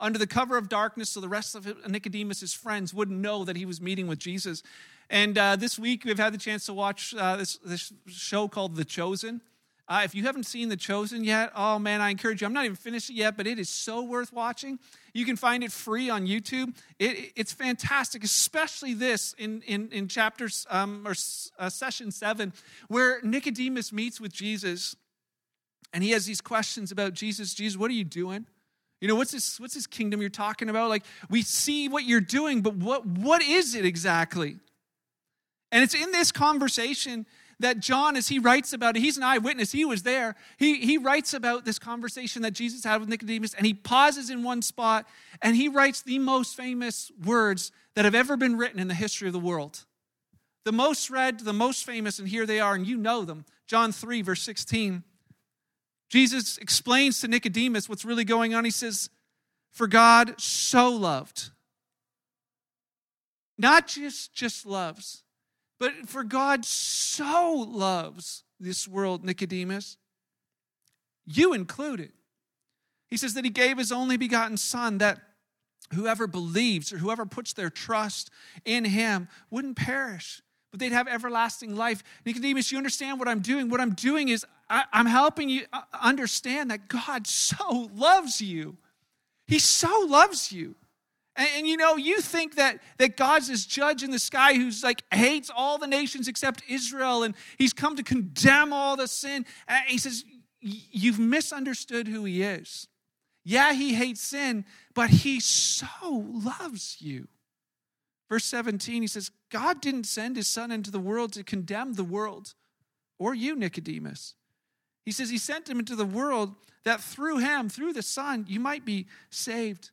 under 0.00 0.18
the 0.18 0.26
cover 0.26 0.56
of 0.56 0.68
darkness 0.68 1.10
so 1.10 1.20
the 1.20 1.28
rest 1.28 1.54
of 1.54 1.66
Nicodemus' 1.88 2.52
friends 2.54 2.94
wouldn't 2.94 3.18
know 3.18 3.44
that 3.44 3.56
he 3.56 3.66
was 3.66 3.80
meeting 3.80 4.06
with 4.06 4.18
Jesus. 4.18 4.62
And 5.10 5.36
uh, 5.38 5.56
this 5.56 5.78
week 5.78 6.04
we've 6.04 6.18
had 6.18 6.32
the 6.32 6.38
chance 6.38 6.66
to 6.66 6.74
watch 6.74 7.14
uh, 7.16 7.36
this, 7.36 7.56
this 7.64 7.92
show 8.06 8.48
called 8.48 8.76
The 8.76 8.84
Chosen. 8.84 9.40
Uh, 9.88 10.02
if 10.04 10.14
you 10.14 10.22
haven't 10.24 10.44
seen 10.44 10.68
The 10.68 10.76
Chosen 10.76 11.24
yet, 11.24 11.50
oh 11.56 11.78
man, 11.78 12.02
I 12.02 12.10
encourage 12.10 12.42
you. 12.42 12.46
I'm 12.46 12.52
not 12.52 12.66
even 12.66 12.76
finished 12.76 13.08
it 13.08 13.14
yet, 13.14 13.38
but 13.38 13.46
it 13.46 13.58
is 13.58 13.70
so 13.70 14.02
worth 14.02 14.32
watching. 14.34 14.78
You 15.14 15.24
can 15.24 15.36
find 15.36 15.64
it 15.64 15.72
free 15.72 16.10
on 16.10 16.26
YouTube. 16.26 16.76
It, 16.98 17.32
it's 17.36 17.54
fantastic, 17.54 18.22
especially 18.22 18.92
this 18.92 19.34
in, 19.38 19.62
in, 19.62 19.88
in 19.90 20.06
chapters 20.06 20.66
um, 20.68 21.06
or 21.06 21.14
uh, 21.58 21.70
session 21.70 22.10
seven, 22.10 22.52
where 22.88 23.20
Nicodemus 23.22 23.90
meets 23.90 24.20
with 24.20 24.32
Jesus 24.32 24.94
and 25.92 26.04
he 26.04 26.10
has 26.10 26.26
these 26.26 26.42
questions 26.42 26.92
about 26.92 27.14
Jesus. 27.14 27.54
Jesus, 27.54 27.78
what 27.78 27.90
are 27.90 27.94
you 27.94 28.04
doing? 28.04 28.46
You 29.00 29.08
know, 29.08 29.14
what's 29.14 29.30
this, 29.30 29.60
what's 29.60 29.74
this 29.74 29.86
kingdom 29.86 30.20
you're 30.20 30.30
talking 30.30 30.68
about? 30.68 30.88
Like, 30.88 31.04
we 31.30 31.42
see 31.42 31.88
what 31.88 32.04
you're 32.04 32.20
doing, 32.20 32.62
but 32.62 32.74
what, 32.74 33.06
what 33.06 33.42
is 33.42 33.74
it 33.74 33.84
exactly? 33.84 34.56
And 35.70 35.84
it's 35.84 35.94
in 35.94 36.10
this 36.10 36.32
conversation 36.32 37.26
that 37.60 37.80
John, 37.80 38.16
as 38.16 38.28
he 38.28 38.38
writes 38.38 38.72
about 38.72 38.96
it, 38.96 39.00
he's 39.00 39.16
an 39.16 39.22
eyewitness, 39.22 39.72
he 39.72 39.84
was 39.84 40.02
there. 40.02 40.36
He, 40.56 40.76
he 40.76 40.98
writes 40.98 41.34
about 41.34 41.64
this 41.64 41.78
conversation 41.78 42.42
that 42.42 42.52
Jesus 42.52 42.84
had 42.84 43.00
with 43.00 43.08
Nicodemus, 43.08 43.54
and 43.54 43.66
he 43.66 43.74
pauses 43.74 44.30
in 44.30 44.42
one 44.42 44.62
spot 44.62 45.06
and 45.42 45.56
he 45.56 45.68
writes 45.68 46.02
the 46.02 46.18
most 46.18 46.56
famous 46.56 47.10
words 47.24 47.72
that 47.94 48.04
have 48.04 48.14
ever 48.14 48.36
been 48.36 48.56
written 48.56 48.78
in 48.78 48.88
the 48.88 48.94
history 48.94 49.26
of 49.26 49.32
the 49.32 49.40
world. 49.40 49.84
The 50.64 50.72
most 50.72 51.10
read, 51.10 51.40
the 51.40 51.52
most 51.52 51.84
famous, 51.84 52.18
and 52.18 52.28
here 52.28 52.46
they 52.46 52.60
are, 52.60 52.74
and 52.74 52.86
you 52.86 52.96
know 52.96 53.24
them. 53.24 53.44
John 53.66 53.90
3, 53.90 54.22
verse 54.22 54.42
16. 54.42 55.02
Jesus 56.08 56.58
explains 56.58 57.20
to 57.20 57.28
Nicodemus 57.28 57.88
what's 57.88 58.04
really 58.04 58.24
going 58.24 58.54
on. 58.54 58.64
He 58.64 58.70
says, 58.70 59.10
For 59.70 59.86
God 59.86 60.40
so 60.40 60.90
loved, 60.90 61.50
not 63.58 63.86
just 63.86 64.32
just 64.32 64.64
loves, 64.64 65.24
but 65.78 65.92
for 66.06 66.24
God 66.24 66.64
so 66.64 67.66
loves 67.68 68.44
this 68.58 68.88
world, 68.88 69.24
Nicodemus, 69.24 69.96
you 71.26 71.52
included. 71.52 72.12
He 73.08 73.16
says 73.16 73.34
that 73.34 73.44
he 73.44 73.50
gave 73.50 73.78
his 73.78 73.92
only 73.92 74.16
begotten 74.16 74.56
Son 74.56 74.98
that 74.98 75.20
whoever 75.94 76.26
believes 76.26 76.92
or 76.92 76.98
whoever 76.98 77.24
puts 77.24 77.52
their 77.52 77.70
trust 77.70 78.30
in 78.64 78.84
him 78.84 79.28
wouldn't 79.50 79.76
perish, 79.76 80.42
but 80.78 80.84
they'd 80.84 80.94
have 80.94 81.08
everlasting 81.08 81.74
life. 81.74 82.04
Nicodemus, 82.24 82.70
you 82.70 82.78
understand 82.78 83.18
what 83.18 83.28
I'm 83.28 83.40
doing? 83.40 83.68
What 83.68 83.80
I'm 83.80 83.94
doing 83.94 84.28
is 84.28 84.46
I, 84.70 84.84
am 84.92 85.06
helping 85.06 85.48
you 85.48 85.64
uh, 85.72 85.82
understand 86.00 86.70
that 86.70 86.88
God 86.88 87.26
so 87.26 87.90
loves 87.94 88.40
you. 88.40 88.76
He 89.46 89.58
so 89.58 90.06
loves 90.08 90.52
you. 90.52 90.76
And, 91.34 91.48
and, 91.56 91.66
you 91.66 91.76
know, 91.76 91.96
you 91.96 92.20
think 92.20 92.56
that, 92.56 92.80
that 92.98 93.16
God's 93.16 93.48
this 93.48 93.66
judge 93.66 94.02
in 94.02 94.10
the 94.10 94.18
sky 94.18 94.54
who's 94.54 94.84
like 94.84 95.02
hates 95.12 95.50
all 95.54 95.78
the 95.78 95.86
nations 95.86 96.28
except 96.28 96.62
Israel 96.68 97.22
and 97.24 97.34
he's 97.56 97.72
come 97.72 97.96
to 97.96 98.02
condemn 98.02 98.72
all 98.72 98.96
the 98.96 99.08
sin. 99.08 99.46
And 99.66 99.84
he 99.88 99.98
says, 99.98 100.24
You've 100.60 101.20
misunderstood 101.20 102.08
who 102.08 102.24
he 102.24 102.42
is. 102.42 102.88
Yeah, 103.44 103.72
he 103.72 103.94
hates 103.94 104.20
sin, 104.20 104.64
but 104.92 105.08
he 105.08 105.38
so 105.40 105.86
loves 106.10 106.96
you. 107.00 107.28
Verse 108.28 108.44
17, 108.44 109.02
he 109.02 109.08
says, 109.08 109.30
God 109.50 109.80
didn't 109.80 110.04
send 110.04 110.36
his 110.36 110.46
son 110.46 110.70
into 110.70 110.90
the 110.90 111.00
world 111.00 111.32
to 111.32 111.42
condemn 111.42 111.94
the 111.94 112.04
world 112.04 112.54
or 113.18 113.34
you, 113.34 113.56
Nicodemus. 113.56 114.34
He 115.04 115.12
says 115.12 115.30
he 115.30 115.38
sent 115.38 115.68
him 115.68 115.78
into 115.78 115.96
the 115.96 116.04
world 116.04 116.54
that 116.84 117.00
through 117.00 117.38
him, 117.38 117.68
through 117.68 117.92
the 117.92 118.02
Son, 118.02 118.44
you 118.48 118.60
might 118.60 118.84
be 118.84 119.06
saved. 119.30 119.90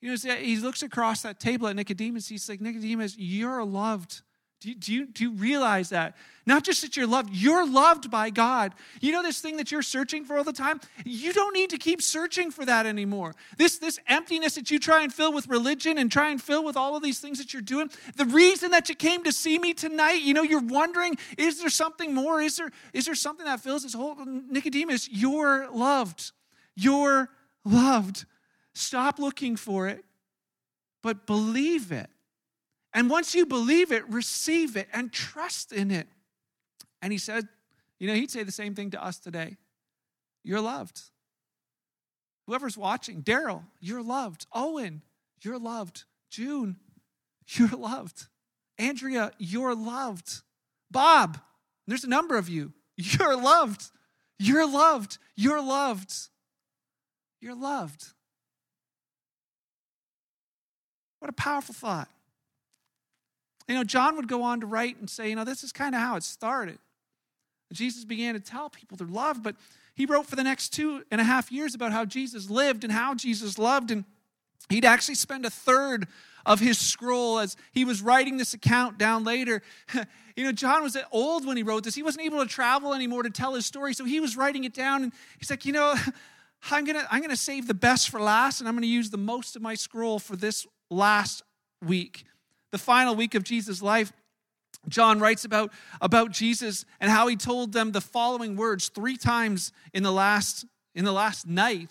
You 0.00 0.10
know, 0.10 0.34
he 0.36 0.56
looks 0.56 0.82
across 0.82 1.22
that 1.22 1.40
table 1.40 1.66
at 1.68 1.76
Nicodemus. 1.76 2.28
He's 2.28 2.48
like, 2.48 2.60
Nicodemus, 2.60 3.16
you're 3.18 3.64
loved. 3.64 4.22
Do 4.60 4.70
you, 4.70 4.74
do, 4.74 4.92
you, 4.92 5.06
do 5.06 5.24
you 5.24 5.30
realize 5.32 5.90
that? 5.90 6.16
Not 6.44 6.64
just 6.64 6.82
that 6.82 6.96
you're 6.96 7.06
loved, 7.06 7.30
you're 7.32 7.66
loved 7.66 8.10
by 8.10 8.30
God. 8.30 8.74
You 9.00 9.12
know 9.12 9.22
this 9.22 9.40
thing 9.40 9.58
that 9.58 9.70
you're 9.70 9.82
searching 9.82 10.24
for 10.24 10.36
all 10.38 10.44
the 10.44 10.52
time? 10.52 10.80
You 11.04 11.32
don't 11.32 11.54
need 11.54 11.70
to 11.70 11.78
keep 11.78 12.02
searching 12.02 12.50
for 12.50 12.64
that 12.64 12.86
anymore. 12.86 13.34
This, 13.56 13.78
this 13.78 14.00
emptiness 14.08 14.56
that 14.56 14.70
you 14.70 14.80
try 14.80 15.02
and 15.02 15.12
fill 15.12 15.32
with 15.32 15.46
religion 15.46 15.98
and 15.98 16.10
try 16.10 16.30
and 16.30 16.42
fill 16.42 16.64
with 16.64 16.76
all 16.76 16.96
of 16.96 17.02
these 17.02 17.20
things 17.20 17.38
that 17.38 17.52
you're 17.52 17.62
doing, 17.62 17.90
the 18.16 18.24
reason 18.24 18.72
that 18.72 18.88
you 18.88 18.96
came 18.96 19.22
to 19.24 19.32
see 19.32 19.58
me 19.58 19.74
tonight, 19.74 20.22
you 20.22 20.34
know, 20.34 20.42
you're 20.42 20.60
wondering, 20.60 21.16
is 21.36 21.60
there 21.60 21.70
something 21.70 22.12
more? 22.12 22.40
Is 22.40 22.56
there, 22.56 22.70
is 22.92 23.04
there 23.04 23.14
something 23.14 23.46
that 23.46 23.60
fills 23.60 23.84
this 23.84 23.94
hole 23.94 24.16
Nicodemus? 24.24 25.08
You're 25.12 25.70
loved. 25.70 26.32
You're 26.74 27.28
loved. 27.64 28.24
Stop 28.72 29.18
looking 29.18 29.54
for 29.54 29.86
it, 29.86 30.04
but 31.02 31.26
believe 31.26 31.92
it. 31.92 32.08
And 32.98 33.08
once 33.08 33.32
you 33.32 33.46
believe 33.46 33.92
it, 33.92 34.02
receive 34.10 34.76
it 34.76 34.88
and 34.92 35.12
trust 35.12 35.70
in 35.70 35.92
it. 35.92 36.08
And 37.00 37.12
he 37.12 37.18
said, 37.20 37.46
you 38.00 38.08
know, 38.08 38.14
he'd 38.14 38.32
say 38.32 38.42
the 38.42 38.50
same 38.50 38.74
thing 38.74 38.90
to 38.90 39.00
us 39.00 39.20
today. 39.20 39.56
You're 40.42 40.60
loved. 40.60 41.00
Whoever's 42.48 42.76
watching, 42.76 43.22
Daryl, 43.22 43.62
you're 43.78 44.02
loved. 44.02 44.48
Owen, 44.52 45.02
you're 45.42 45.60
loved. 45.60 46.06
June, 46.28 46.74
you're 47.46 47.68
loved. 47.68 48.26
Andrea, 48.78 49.30
you're 49.38 49.76
loved. 49.76 50.42
Bob, 50.90 51.38
there's 51.86 52.02
a 52.02 52.08
number 52.08 52.36
of 52.36 52.48
you. 52.48 52.72
You're 52.96 53.40
loved. 53.40 53.84
You're 54.40 54.68
loved. 54.68 55.18
You're 55.36 55.62
loved. 55.62 56.12
You're 57.40 57.54
loved. 57.54 58.06
What 61.20 61.28
a 61.28 61.32
powerful 61.32 61.76
thought. 61.76 62.08
You 63.68 63.74
know, 63.74 63.84
John 63.84 64.16
would 64.16 64.28
go 64.28 64.42
on 64.42 64.60
to 64.60 64.66
write 64.66 64.98
and 64.98 65.08
say, 65.08 65.28
you 65.28 65.36
know, 65.36 65.44
this 65.44 65.62
is 65.62 65.72
kind 65.72 65.94
of 65.94 66.00
how 66.00 66.16
it 66.16 66.22
started. 66.22 66.78
Jesus 67.72 68.04
began 68.06 68.32
to 68.34 68.40
tell 68.40 68.70
people 68.70 68.96
they're 68.96 69.34
but 69.42 69.54
he 69.94 70.06
wrote 70.06 70.26
for 70.26 70.36
the 70.36 70.44
next 70.44 70.70
two 70.70 71.04
and 71.10 71.20
a 71.20 71.24
half 71.24 71.52
years 71.52 71.74
about 71.74 71.92
how 71.92 72.06
Jesus 72.06 72.48
lived 72.48 72.82
and 72.82 72.92
how 72.92 73.14
Jesus 73.14 73.58
loved. 73.58 73.90
And 73.90 74.04
he'd 74.70 74.86
actually 74.86 75.16
spend 75.16 75.44
a 75.44 75.50
third 75.50 76.06
of 76.46 76.60
his 76.60 76.78
scroll 76.78 77.38
as 77.38 77.56
he 77.72 77.84
was 77.84 78.00
writing 78.00 78.38
this 78.38 78.54
account 78.54 78.96
down 78.96 79.22
later. 79.22 79.60
you 80.36 80.44
know, 80.44 80.52
John 80.52 80.82
was 80.82 80.96
old 81.12 81.46
when 81.46 81.58
he 81.58 81.62
wrote 81.62 81.84
this. 81.84 81.94
He 81.94 82.02
wasn't 82.02 82.24
able 82.24 82.38
to 82.38 82.48
travel 82.48 82.94
anymore 82.94 83.22
to 83.24 83.30
tell 83.30 83.54
his 83.54 83.66
story, 83.66 83.92
so 83.92 84.04
he 84.04 84.18
was 84.20 84.36
writing 84.36 84.64
it 84.64 84.72
down. 84.72 85.02
And 85.02 85.12
he's 85.38 85.50
like, 85.50 85.66
you 85.66 85.72
know, 85.72 85.94
I'm 86.70 86.84
gonna 86.84 87.06
I'm 87.10 87.20
gonna 87.20 87.36
save 87.36 87.66
the 87.66 87.74
best 87.74 88.08
for 88.08 88.20
last, 88.20 88.60
and 88.60 88.68
I'm 88.68 88.74
gonna 88.74 88.86
use 88.86 89.10
the 89.10 89.18
most 89.18 89.56
of 89.56 89.62
my 89.62 89.74
scroll 89.74 90.18
for 90.18 90.36
this 90.36 90.66
last 90.90 91.42
week 91.84 92.24
the 92.70 92.78
final 92.78 93.14
week 93.14 93.34
of 93.34 93.44
Jesus' 93.44 93.82
life, 93.82 94.12
John 94.88 95.20
writes 95.20 95.44
about, 95.44 95.72
about 96.00 96.30
Jesus 96.30 96.84
and 97.00 97.10
how 97.10 97.26
he 97.26 97.36
told 97.36 97.72
them 97.72 97.92
the 97.92 98.00
following 98.00 98.56
words 98.56 98.88
three 98.88 99.16
times 99.16 99.72
in 99.92 100.02
the 100.02 100.12
last, 100.12 100.64
in 100.94 101.04
the 101.04 101.12
last 101.12 101.46
night. 101.46 101.90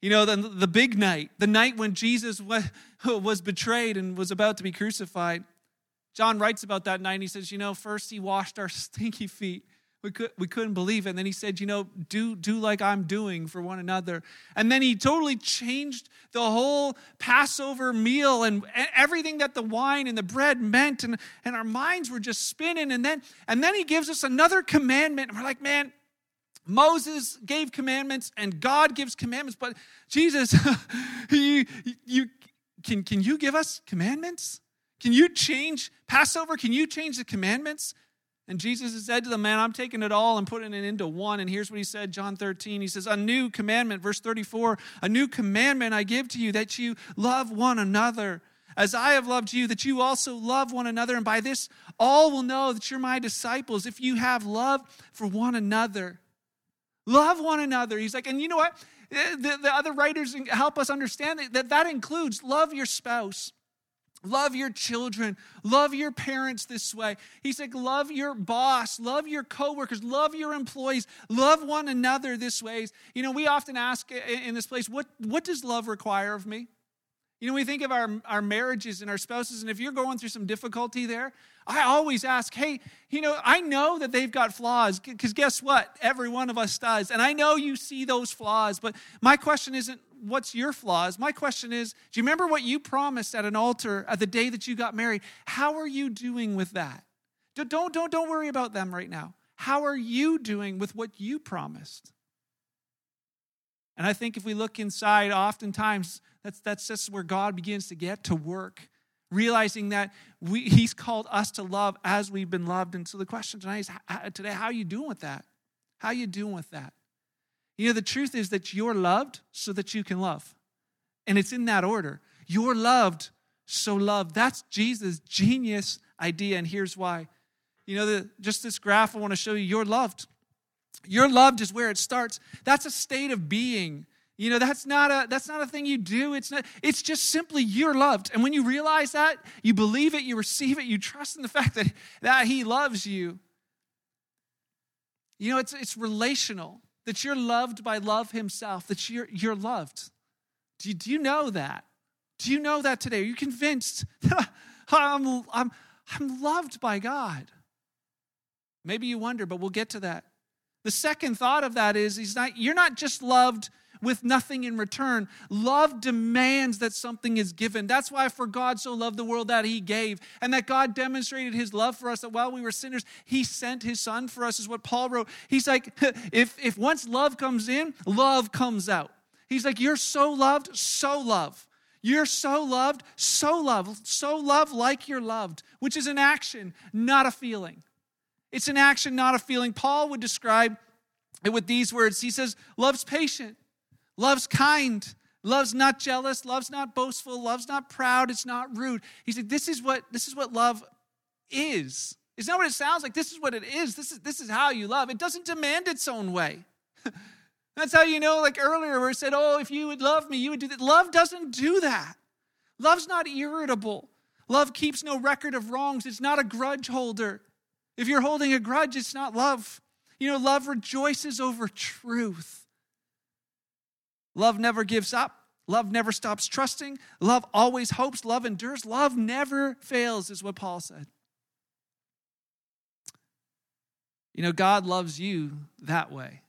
You 0.00 0.10
know, 0.10 0.24
the, 0.24 0.36
the 0.36 0.68
big 0.68 0.96
night, 0.96 1.30
the 1.38 1.46
night 1.46 1.76
when 1.76 1.94
Jesus 1.94 2.40
was 3.04 3.40
betrayed 3.40 3.96
and 3.96 4.16
was 4.16 4.30
about 4.30 4.56
to 4.58 4.62
be 4.62 4.72
crucified. 4.72 5.44
John 6.14 6.38
writes 6.38 6.62
about 6.62 6.84
that 6.84 7.00
night. 7.00 7.14
and 7.14 7.22
He 7.22 7.28
says, 7.28 7.50
You 7.50 7.58
know, 7.58 7.74
first 7.74 8.10
he 8.10 8.20
washed 8.20 8.58
our 8.58 8.68
stinky 8.68 9.26
feet 9.26 9.64
We, 10.02 10.12
could, 10.12 10.30
we 10.38 10.46
couldn't 10.46 10.74
believe 10.74 11.06
it. 11.06 11.10
And 11.10 11.18
then 11.18 11.26
he 11.26 11.32
said, 11.32 11.58
you 11.58 11.66
know, 11.66 11.88
do, 12.08 12.36
do 12.36 12.60
like 12.60 12.80
I'm 12.80 13.02
doing 13.02 13.48
for 13.48 13.60
one 13.60 13.80
another. 13.80 14.22
And 14.54 14.70
then 14.70 14.80
he 14.80 14.94
totally 14.94 15.36
changed 15.36 16.08
the 16.30 16.40
whole 16.40 16.96
Passover 17.18 17.92
meal 17.92 18.44
and 18.44 18.64
everything 18.94 19.38
that 19.38 19.54
the 19.54 19.62
wine 19.62 20.06
and 20.06 20.16
the 20.16 20.22
bread 20.22 20.60
meant. 20.60 21.02
And, 21.02 21.18
and 21.44 21.56
our 21.56 21.64
minds 21.64 22.10
were 22.10 22.20
just 22.20 22.48
spinning. 22.48 22.92
And 22.92 23.04
then, 23.04 23.22
and 23.48 23.62
then 23.62 23.74
he 23.74 23.82
gives 23.82 24.08
us 24.08 24.22
another 24.22 24.62
commandment. 24.62 25.30
And 25.30 25.38
we're 25.38 25.44
like, 25.44 25.60
man, 25.60 25.92
Moses 26.68 27.38
gave 27.44 27.72
commandments 27.72 28.30
and 28.36 28.60
God 28.60 28.94
gives 28.94 29.14
commandments, 29.14 29.56
but 29.58 29.74
Jesus, 30.08 30.54
you, 31.30 31.64
you, 32.04 32.26
can, 32.84 33.02
can 33.02 33.22
you 33.22 33.38
give 33.38 33.54
us 33.54 33.80
commandments? 33.86 34.60
Can 35.00 35.12
you 35.12 35.28
change 35.30 35.90
Passover? 36.06 36.56
Can 36.56 36.72
you 36.72 36.86
change 36.86 37.16
the 37.16 37.24
commandments? 37.24 37.94
And 38.48 38.58
Jesus 38.58 39.04
said 39.04 39.24
to 39.24 39.30
the 39.30 39.36
Man, 39.36 39.58
I'm 39.58 39.74
taking 39.74 40.02
it 40.02 40.10
all 40.10 40.38
and 40.38 40.46
putting 40.46 40.72
it 40.72 40.82
into 40.82 41.06
one. 41.06 41.38
And 41.38 41.50
here's 41.50 41.70
what 41.70 41.76
he 41.76 41.84
said, 41.84 42.12
John 42.12 42.34
13. 42.34 42.80
He 42.80 42.88
says, 42.88 43.06
A 43.06 43.16
new 43.16 43.50
commandment, 43.50 44.02
verse 44.02 44.20
34, 44.20 44.78
a 45.02 45.08
new 45.08 45.28
commandment 45.28 45.92
I 45.92 46.02
give 46.02 46.28
to 46.28 46.40
you 46.40 46.50
that 46.52 46.78
you 46.78 46.96
love 47.14 47.50
one 47.50 47.78
another. 47.78 48.40
As 48.74 48.94
I 48.94 49.12
have 49.12 49.26
loved 49.26 49.52
you, 49.52 49.66
that 49.66 49.84
you 49.84 50.00
also 50.00 50.34
love 50.34 50.72
one 50.72 50.86
another. 50.86 51.14
And 51.14 51.24
by 51.24 51.40
this, 51.40 51.68
all 51.98 52.30
will 52.30 52.42
know 52.42 52.72
that 52.72 52.90
you're 52.90 53.00
my 53.00 53.18
disciples 53.18 53.84
if 53.84 54.00
you 54.00 54.14
have 54.14 54.46
love 54.46 54.80
for 55.12 55.26
one 55.26 55.54
another. 55.54 56.20
Love 57.04 57.40
one 57.40 57.60
another. 57.60 57.98
He's 57.98 58.14
like, 58.14 58.26
and 58.26 58.40
you 58.40 58.48
know 58.48 58.56
what? 58.56 58.78
The, 59.10 59.58
the 59.62 59.74
other 59.74 59.92
writers 59.92 60.34
help 60.48 60.78
us 60.78 60.90
understand 60.90 61.38
that, 61.38 61.52
that 61.54 61.68
that 61.70 61.86
includes 61.86 62.42
love 62.42 62.72
your 62.72 62.86
spouse 62.86 63.52
Love 64.28 64.54
your 64.54 64.70
children. 64.70 65.36
Love 65.62 65.94
your 65.94 66.12
parents 66.12 66.66
this 66.66 66.94
way. 66.94 67.16
He 67.42 67.52
said, 67.52 67.74
Love 67.74 68.10
your 68.10 68.34
boss. 68.34 69.00
Love 69.00 69.26
your 69.26 69.44
coworkers. 69.44 70.02
Love 70.02 70.34
your 70.34 70.54
employees. 70.54 71.06
Love 71.28 71.62
one 71.62 71.88
another 71.88 72.36
this 72.36 72.62
way. 72.62 72.86
You 73.14 73.22
know, 73.22 73.32
we 73.32 73.46
often 73.46 73.76
ask 73.76 74.10
in 74.12 74.54
this 74.54 74.66
place, 74.66 74.88
What, 74.88 75.06
what 75.18 75.44
does 75.44 75.64
love 75.64 75.88
require 75.88 76.34
of 76.34 76.46
me? 76.46 76.68
You 77.40 77.48
know, 77.48 77.54
we 77.54 77.64
think 77.64 77.82
of 77.82 77.92
our, 77.92 78.08
our 78.24 78.42
marriages 78.42 79.00
and 79.00 79.10
our 79.10 79.18
spouses, 79.18 79.62
and 79.62 79.70
if 79.70 79.78
you're 79.78 79.92
going 79.92 80.18
through 80.18 80.30
some 80.30 80.44
difficulty 80.44 81.06
there, 81.06 81.32
I 81.68 81.82
always 81.82 82.24
ask, 82.24 82.52
hey, 82.54 82.80
you 83.10 83.20
know, 83.20 83.38
I 83.44 83.60
know 83.60 83.98
that 83.98 84.10
they've 84.10 84.30
got 84.30 84.54
flaws, 84.54 84.98
because 84.98 85.32
guess 85.32 85.62
what? 85.62 85.96
Every 86.00 86.28
one 86.28 86.50
of 86.50 86.58
us 86.58 86.78
does. 86.78 87.10
And 87.10 87.22
I 87.22 87.32
know 87.34 87.56
you 87.56 87.76
see 87.76 88.04
those 88.04 88.32
flaws, 88.32 88.80
but 88.80 88.96
my 89.20 89.36
question 89.36 89.74
isn't, 89.74 90.00
what's 90.20 90.54
your 90.54 90.72
flaws? 90.72 91.18
My 91.18 91.30
question 91.30 91.72
is, 91.72 91.92
do 91.92 92.18
you 92.18 92.22
remember 92.24 92.46
what 92.46 92.62
you 92.62 92.80
promised 92.80 93.34
at 93.34 93.44
an 93.44 93.54
altar 93.54 94.04
at 94.08 94.18
the 94.18 94.26
day 94.26 94.48
that 94.50 94.66
you 94.66 94.74
got 94.74 94.96
married? 94.96 95.22
How 95.46 95.76
are 95.76 95.86
you 95.86 96.10
doing 96.10 96.56
with 96.56 96.72
that? 96.72 97.04
Don't, 97.54 97.92
don't, 97.92 98.10
don't 98.10 98.30
worry 98.30 98.48
about 98.48 98.72
them 98.72 98.92
right 98.92 99.10
now. 99.10 99.34
How 99.56 99.84
are 99.84 99.96
you 99.96 100.38
doing 100.38 100.78
with 100.78 100.96
what 100.96 101.10
you 101.18 101.38
promised? 101.38 102.12
And 103.98 104.06
I 104.06 104.12
think 104.12 104.36
if 104.36 104.44
we 104.44 104.54
look 104.54 104.78
inside, 104.78 105.32
oftentimes 105.32 106.22
that's, 106.44 106.60
that's 106.60 106.86
just 106.86 107.10
where 107.10 107.24
God 107.24 107.56
begins 107.56 107.88
to 107.88 107.96
get 107.96 108.22
to 108.24 108.36
work, 108.36 108.88
realizing 109.30 109.88
that 109.88 110.14
we, 110.40 110.68
He's 110.68 110.94
called 110.94 111.26
us 111.30 111.50
to 111.52 111.64
love 111.64 111.96
as 112.04 112.30
we've 112.30 112.48
been 112.48 112.64
loved. 112.64 112.94
And 112.94 113.06
so 113.06 113.18
the 113.18 113.26
question 113.26 113.58
tonight 113.58 113.80
is 113.80 113.90
today, 114.32 114.52
how 114.52 114.66
are 114.66 114.72
you 114.72 114.84
doing 114.84 115.08
with 115.08 115.20
that? 115.20 115.44
How 115.98 116.08
are 116.08 116.14
you 116.14 116.28
doing 116.28 116.54
with 116.54 116.70
that? 116.70 116.92
You 117.76 117.88
know, 117.88 117.92
the 117.92 118.00
truth 118.02 118.36
is 118.36 118.50
that 118.50 118.72
you're 118.72 118.94
loved 118.94 119.40
so 119.50 119.72
that 119.72 119.94
you 119.94 120.04
can 120.04 120.20
love. 120.20 120.54
And 121.26 121.36
it's 121.36 121.52
in 121.52 121.64
that 121.66 121.84
order. 121.84 122.20
You're 122.46 122.76
loved, 122.76 123.30
so 123.66 123.96
love. 123.96 124.32
That's 124.32 124.62
Jesus' 124.70 125.18
genius 125.20 125.98
idea. 126.20 126.56
And 126.56 126.66
here's 126.66 126.96
why. 126.96 127.26
You 127.86 127.96
know, 127.96 128.06
the, 128.06 128.30
just 128.40 128.62
this 128.62 128.78
graph 128.78 129.16
I 129.16 129.18
want 129.18 129.32
to 129.32 129.36
show 129.36 129.54
you, 129.54 129.64
you're 129.64 129.84
loved. 129.84 130.26
You're 131.06 131.30
loved 131.30 131.60
is 131.60 131.72
where 131.72 131.90
it 131.90 131.98
starts. 131.98 132.40
That's 132.64 132.86
a 132.86 132.90
state 132.90 133.30
of 133.30 133.48
being. 133.48 134.06
You 134.36 134.50
know, 134.50 134.58
that's 134.58 134.86
not 134.86 135.10
a 135.10 135.26
that's 135.28 135.48
not 135.48 135.60
a 135.62 135.66
thing 135.66 135.84
you 135.84 135.98
do. 135.98 136.34
It's 136.34 136.50
not 136.50 136.64
it's 136.82 137.02
just 137.02 137.24
simply 137.24 137.62
you're 137.62 137.94
loved. 137.94 138.30
And 138.32 138.42
when 138.42 138.52
you 138.52 138.64
realize 138.64 139.12
that, 139.12 139.38
you 139.62 139.74
believe 139.74 140.14
it, 140.14 140.22
you 140.22 140.36
receive 140.36 140.78
it, 140.78 140.84
you 140.84 140.98
trust 140.98 141.36
in 141.36 141.42
the 141.42 141.48
fact 141.48 141.74
that, 141.74 141.92
that 142.22 142.46
he 142.46 142.62
loves 142.62 143.06
you. 143.06 143.38
You 145.38 145.52
know, 145.52 145.58
it's 145.58 145.72
it's 145.72 145.96
relational. 145.96 146.80
That 147.04 147.24
you're 147.24 147.36
loved 147.36 147.82
by 147.82 147.98
love 147.98 148.32
himself, 148.32 148.86
that 148.88 149.08
you're 149.08 149.28
you're 149.32 149.56
loved. 149.56 150.10
Do 150.78 150.90
you, 150.90 150.94
do 150.94 151.10
you 151.10 151.18
know 151.18 151.50
that? 151.50 151.84
Do 152.38 152.52
you 152.52 152.60
know 152.60 152.82
that 152.82 153.00
today? 153.00 153.20
Are 153.20 153.24
you 153.24 153.34
convinced 153.34 154.04
that 154.22 154.48
I'm, 154.90 155.42
I'm, 155.52 155.72
I'm 156.12 156.40
loved 156.40 156.80
by 156.80 156.98
God? 156.98 157.50
Maybe 158.84 159.06
you 159.06 159.18
wonder, 159.18 159.44
but 159.44 159.60
we'll 159.60 159.70
get 159.70 159.90
to 159.90 160.00
that. 160.00 160.24
The 160.88 160.92
second 160.92 161.34
thought 161.34 161.64
of 161.64 161.74
that 161.74 161.98
is 161.98 162.16
he's 162.16 162.34
not, 162.34 162.56
you're 162.56 162.72
not 162.72 162.94
just 162.94 163.22
loved 163.22 163.68
with 164.00 164.24
nothing 164.24 164.64
in 164.64 164.78
return. 164.78 165.28
Love 165.50 166.00
demands 166.00 166.78
that 166.78 166.94
something 166.94 167.36
is 167.36 167.52
given. 167.52 167.86
That's 167.86 168.10
why, 168.10 168.30
for 168.30 168.46
God 168.46 168.80
so 168.80 168.94
loved 168.94 169.18
the 169.18 169.24
world 169.26 169.48
that 169.48 169.66
he 169.66 169.82
gave, 169.82 170.18
and 170.40 170.50
that 170.54 170.66
God 170.66 170.94
demonstrated 170.94 171.52
his 171.52 171.74
love 171.74 171.94
for 171.94 172.08
us, 172.08 172.22
that 172.22 172.30
while 172.30 172.50
we 172.50 172.62
were 172.62 172.72
sinners, 172.72 173.04
he 173.26 173.44
sent 173.44 173.82
his 173.82 174.00
son 174.00 174.28
for 174.28 174.46
us, 174.46 174.58
is 174.58 174.66
what 174.66 174.82
Paul 174.82 175.10
wrote. 175.10 175.28
He's 175.48 175.66
like, 175.66 175.92
if, 176.32 176.56
if 176.58 176.78
once 176.78 177.06
love 177.06 177.36
comes 177.36 177.68
in, 177.68 177.92
love 178.06 178.50
comes 178.50 178.88
out. 178.88 179.10
He's 179.50 179.66
like, 179.66 179.78
You're 179.78 179.96
so 179.96 180.32
loved, 180.32 180.74
so 180.74 181.20
love. 181.20 181.66
You're 182.00 182.24
so 182.24 182.64
loved, 182.64 183.02
so 183.16 183.60
love, 183.60 183.94
so 184.04 184.38
love 184.38 184.72
like 184.72 185.06
you're 185.06 185.20
loved, 185.20 185.64
which 185.80 185.98
is 185.98 186.06
an 186.06 186.16
action, 186.16 186.72
not 186.94 187.26
a 187.26 187.30
feeling. 187.30 187.82
It's 188.52 188.68
an 188.68 188.76
action, 188.76 189.14
not 189.14 189.34
a 189.34 189.38
feeling. 189.38 189.72
Paul 189.72 190.08
would 190.10 190.20
describe 190.20 190.76
it 191.44 191.50
with 191.50 191.66
these 191.66 191.92
words 191.92 192.20
He 192.20 192.30
says, 192.30 192.56
Love's 192.76 193.04
patient, 193.04 193.56
love's 194.16 194.46
kind, 194.46 195.06
love's 195.42 195.74
not 195.74 195.98
jealous, 195.98 196.44
love's 196.44 196.70
not 196.70 196.94
boastful, 196.94 197.42
love's 197.42 197.68
not 197.68 197.90
proud, 197.90 198.30
it's 198.30 198.46
not 198.46 198.76
rude. 198.76 199.02
He 199.24 199.32
said, 199.32 199.48
This 199.48 199.68
is 199.68 199.82
what, 199.82 200.04
this 200.10 200.28
is 200.28 200.34
what 200.34 200.52
love 200.52 200.82
is. 201.50 202.16
It's 202.36 202.46
not 202.46 202.58
what 202.58 202.68
it 202.68 202.72
sounds 202.72 203.02
like. 203.02 203.14
This 203.14 203.32
is 203.32 203.40
what 203.40 203.52
it 203.52 203.64
is. 203.64 203.96
This 203.96 204.12
is, 204.12 204.20
this 204.20 204.40
is 204.40 204.48
how 204.48 204.70
you 204.70 204.86
love. 204.86 205.10
It 205.10 205.18
doesn't 205.18 205.44
demand 205.44 205.88
its 205.88 206.06
own 206.06 206.32
way. 206.32 206.64
That's 207.76 207.92
how 207.92 208.02
you 208.02 208.20
know, 208.20 208.40
like 208.40 208.58
earlier, 208.60 209.00
where 209.00 209.10
it 209.10 209.16
said, 209.16 209.32
Oh, 209.34 209.58
if 209.58 209.70
you 209.70 209.88
would 209.88 210.00
love 210.00 210.30
me, 210.30 210.36
you 210.36 210.50
would 210.50 210.60
do 210.60 210.68
that. 210.68 210.80
Love 210.80 211.10
doesn't 211.10 211.50
do 211.50 211.80
that. 211.80 212.14
Love's 212.78 213.08
not 213.08 213.26
irritable. 213.26 214.08
Love 214.48 214.72
keeps 214.72 215.02
no 215.02 215.18
record 215.18 215.54
of 215.54 215.70
wrongs. 215.70 216.06
It's 216.06 216.20
not 216.20 216.38
a 216.38 216.44
grudge 216.44 216.88
holder. 216.88 217.42
If 217.98 218.06
you're 218.06 218.20
holding 218.20 218.54
a 218.54 218.60
grudge, 218.60 218.96
it's 218.96 219.12
not 219.12 219.34
love. 219.34 219.82
You 220.20 220.28
know, 220.28 220.38
love 220.38 220.68
rejoices 220.68 221.40
over 221.40 221.66
truth. 221.66 222.64
Love 224.36 224.58
never 224.60 224.84
gives 224.84 225.12
up. 225.12 225.34
Love 225.66 225.90
never 225.90 226.12
stops 226.12 226.46
trusting. 226.46 226.98
Love 227.20 227.44
always 227.52 227.90
hopes. 227.90 228.24
Love 228.24 228.46
endures. 228.46 228.86
Love 228.86 229.16
never 229.16 229.74
fails, 229.80 230.30
is 230.30 230.44
what 230.44 230.54
Paul 230.54 230.78
said. 230.78 231.06
You 234.32 234.44
know, 234.44 234.52
God 234.52 234.86
loves 234.86 235.18
you 235.18 235.50
that 235.82 236.12
way. 236.12 236.42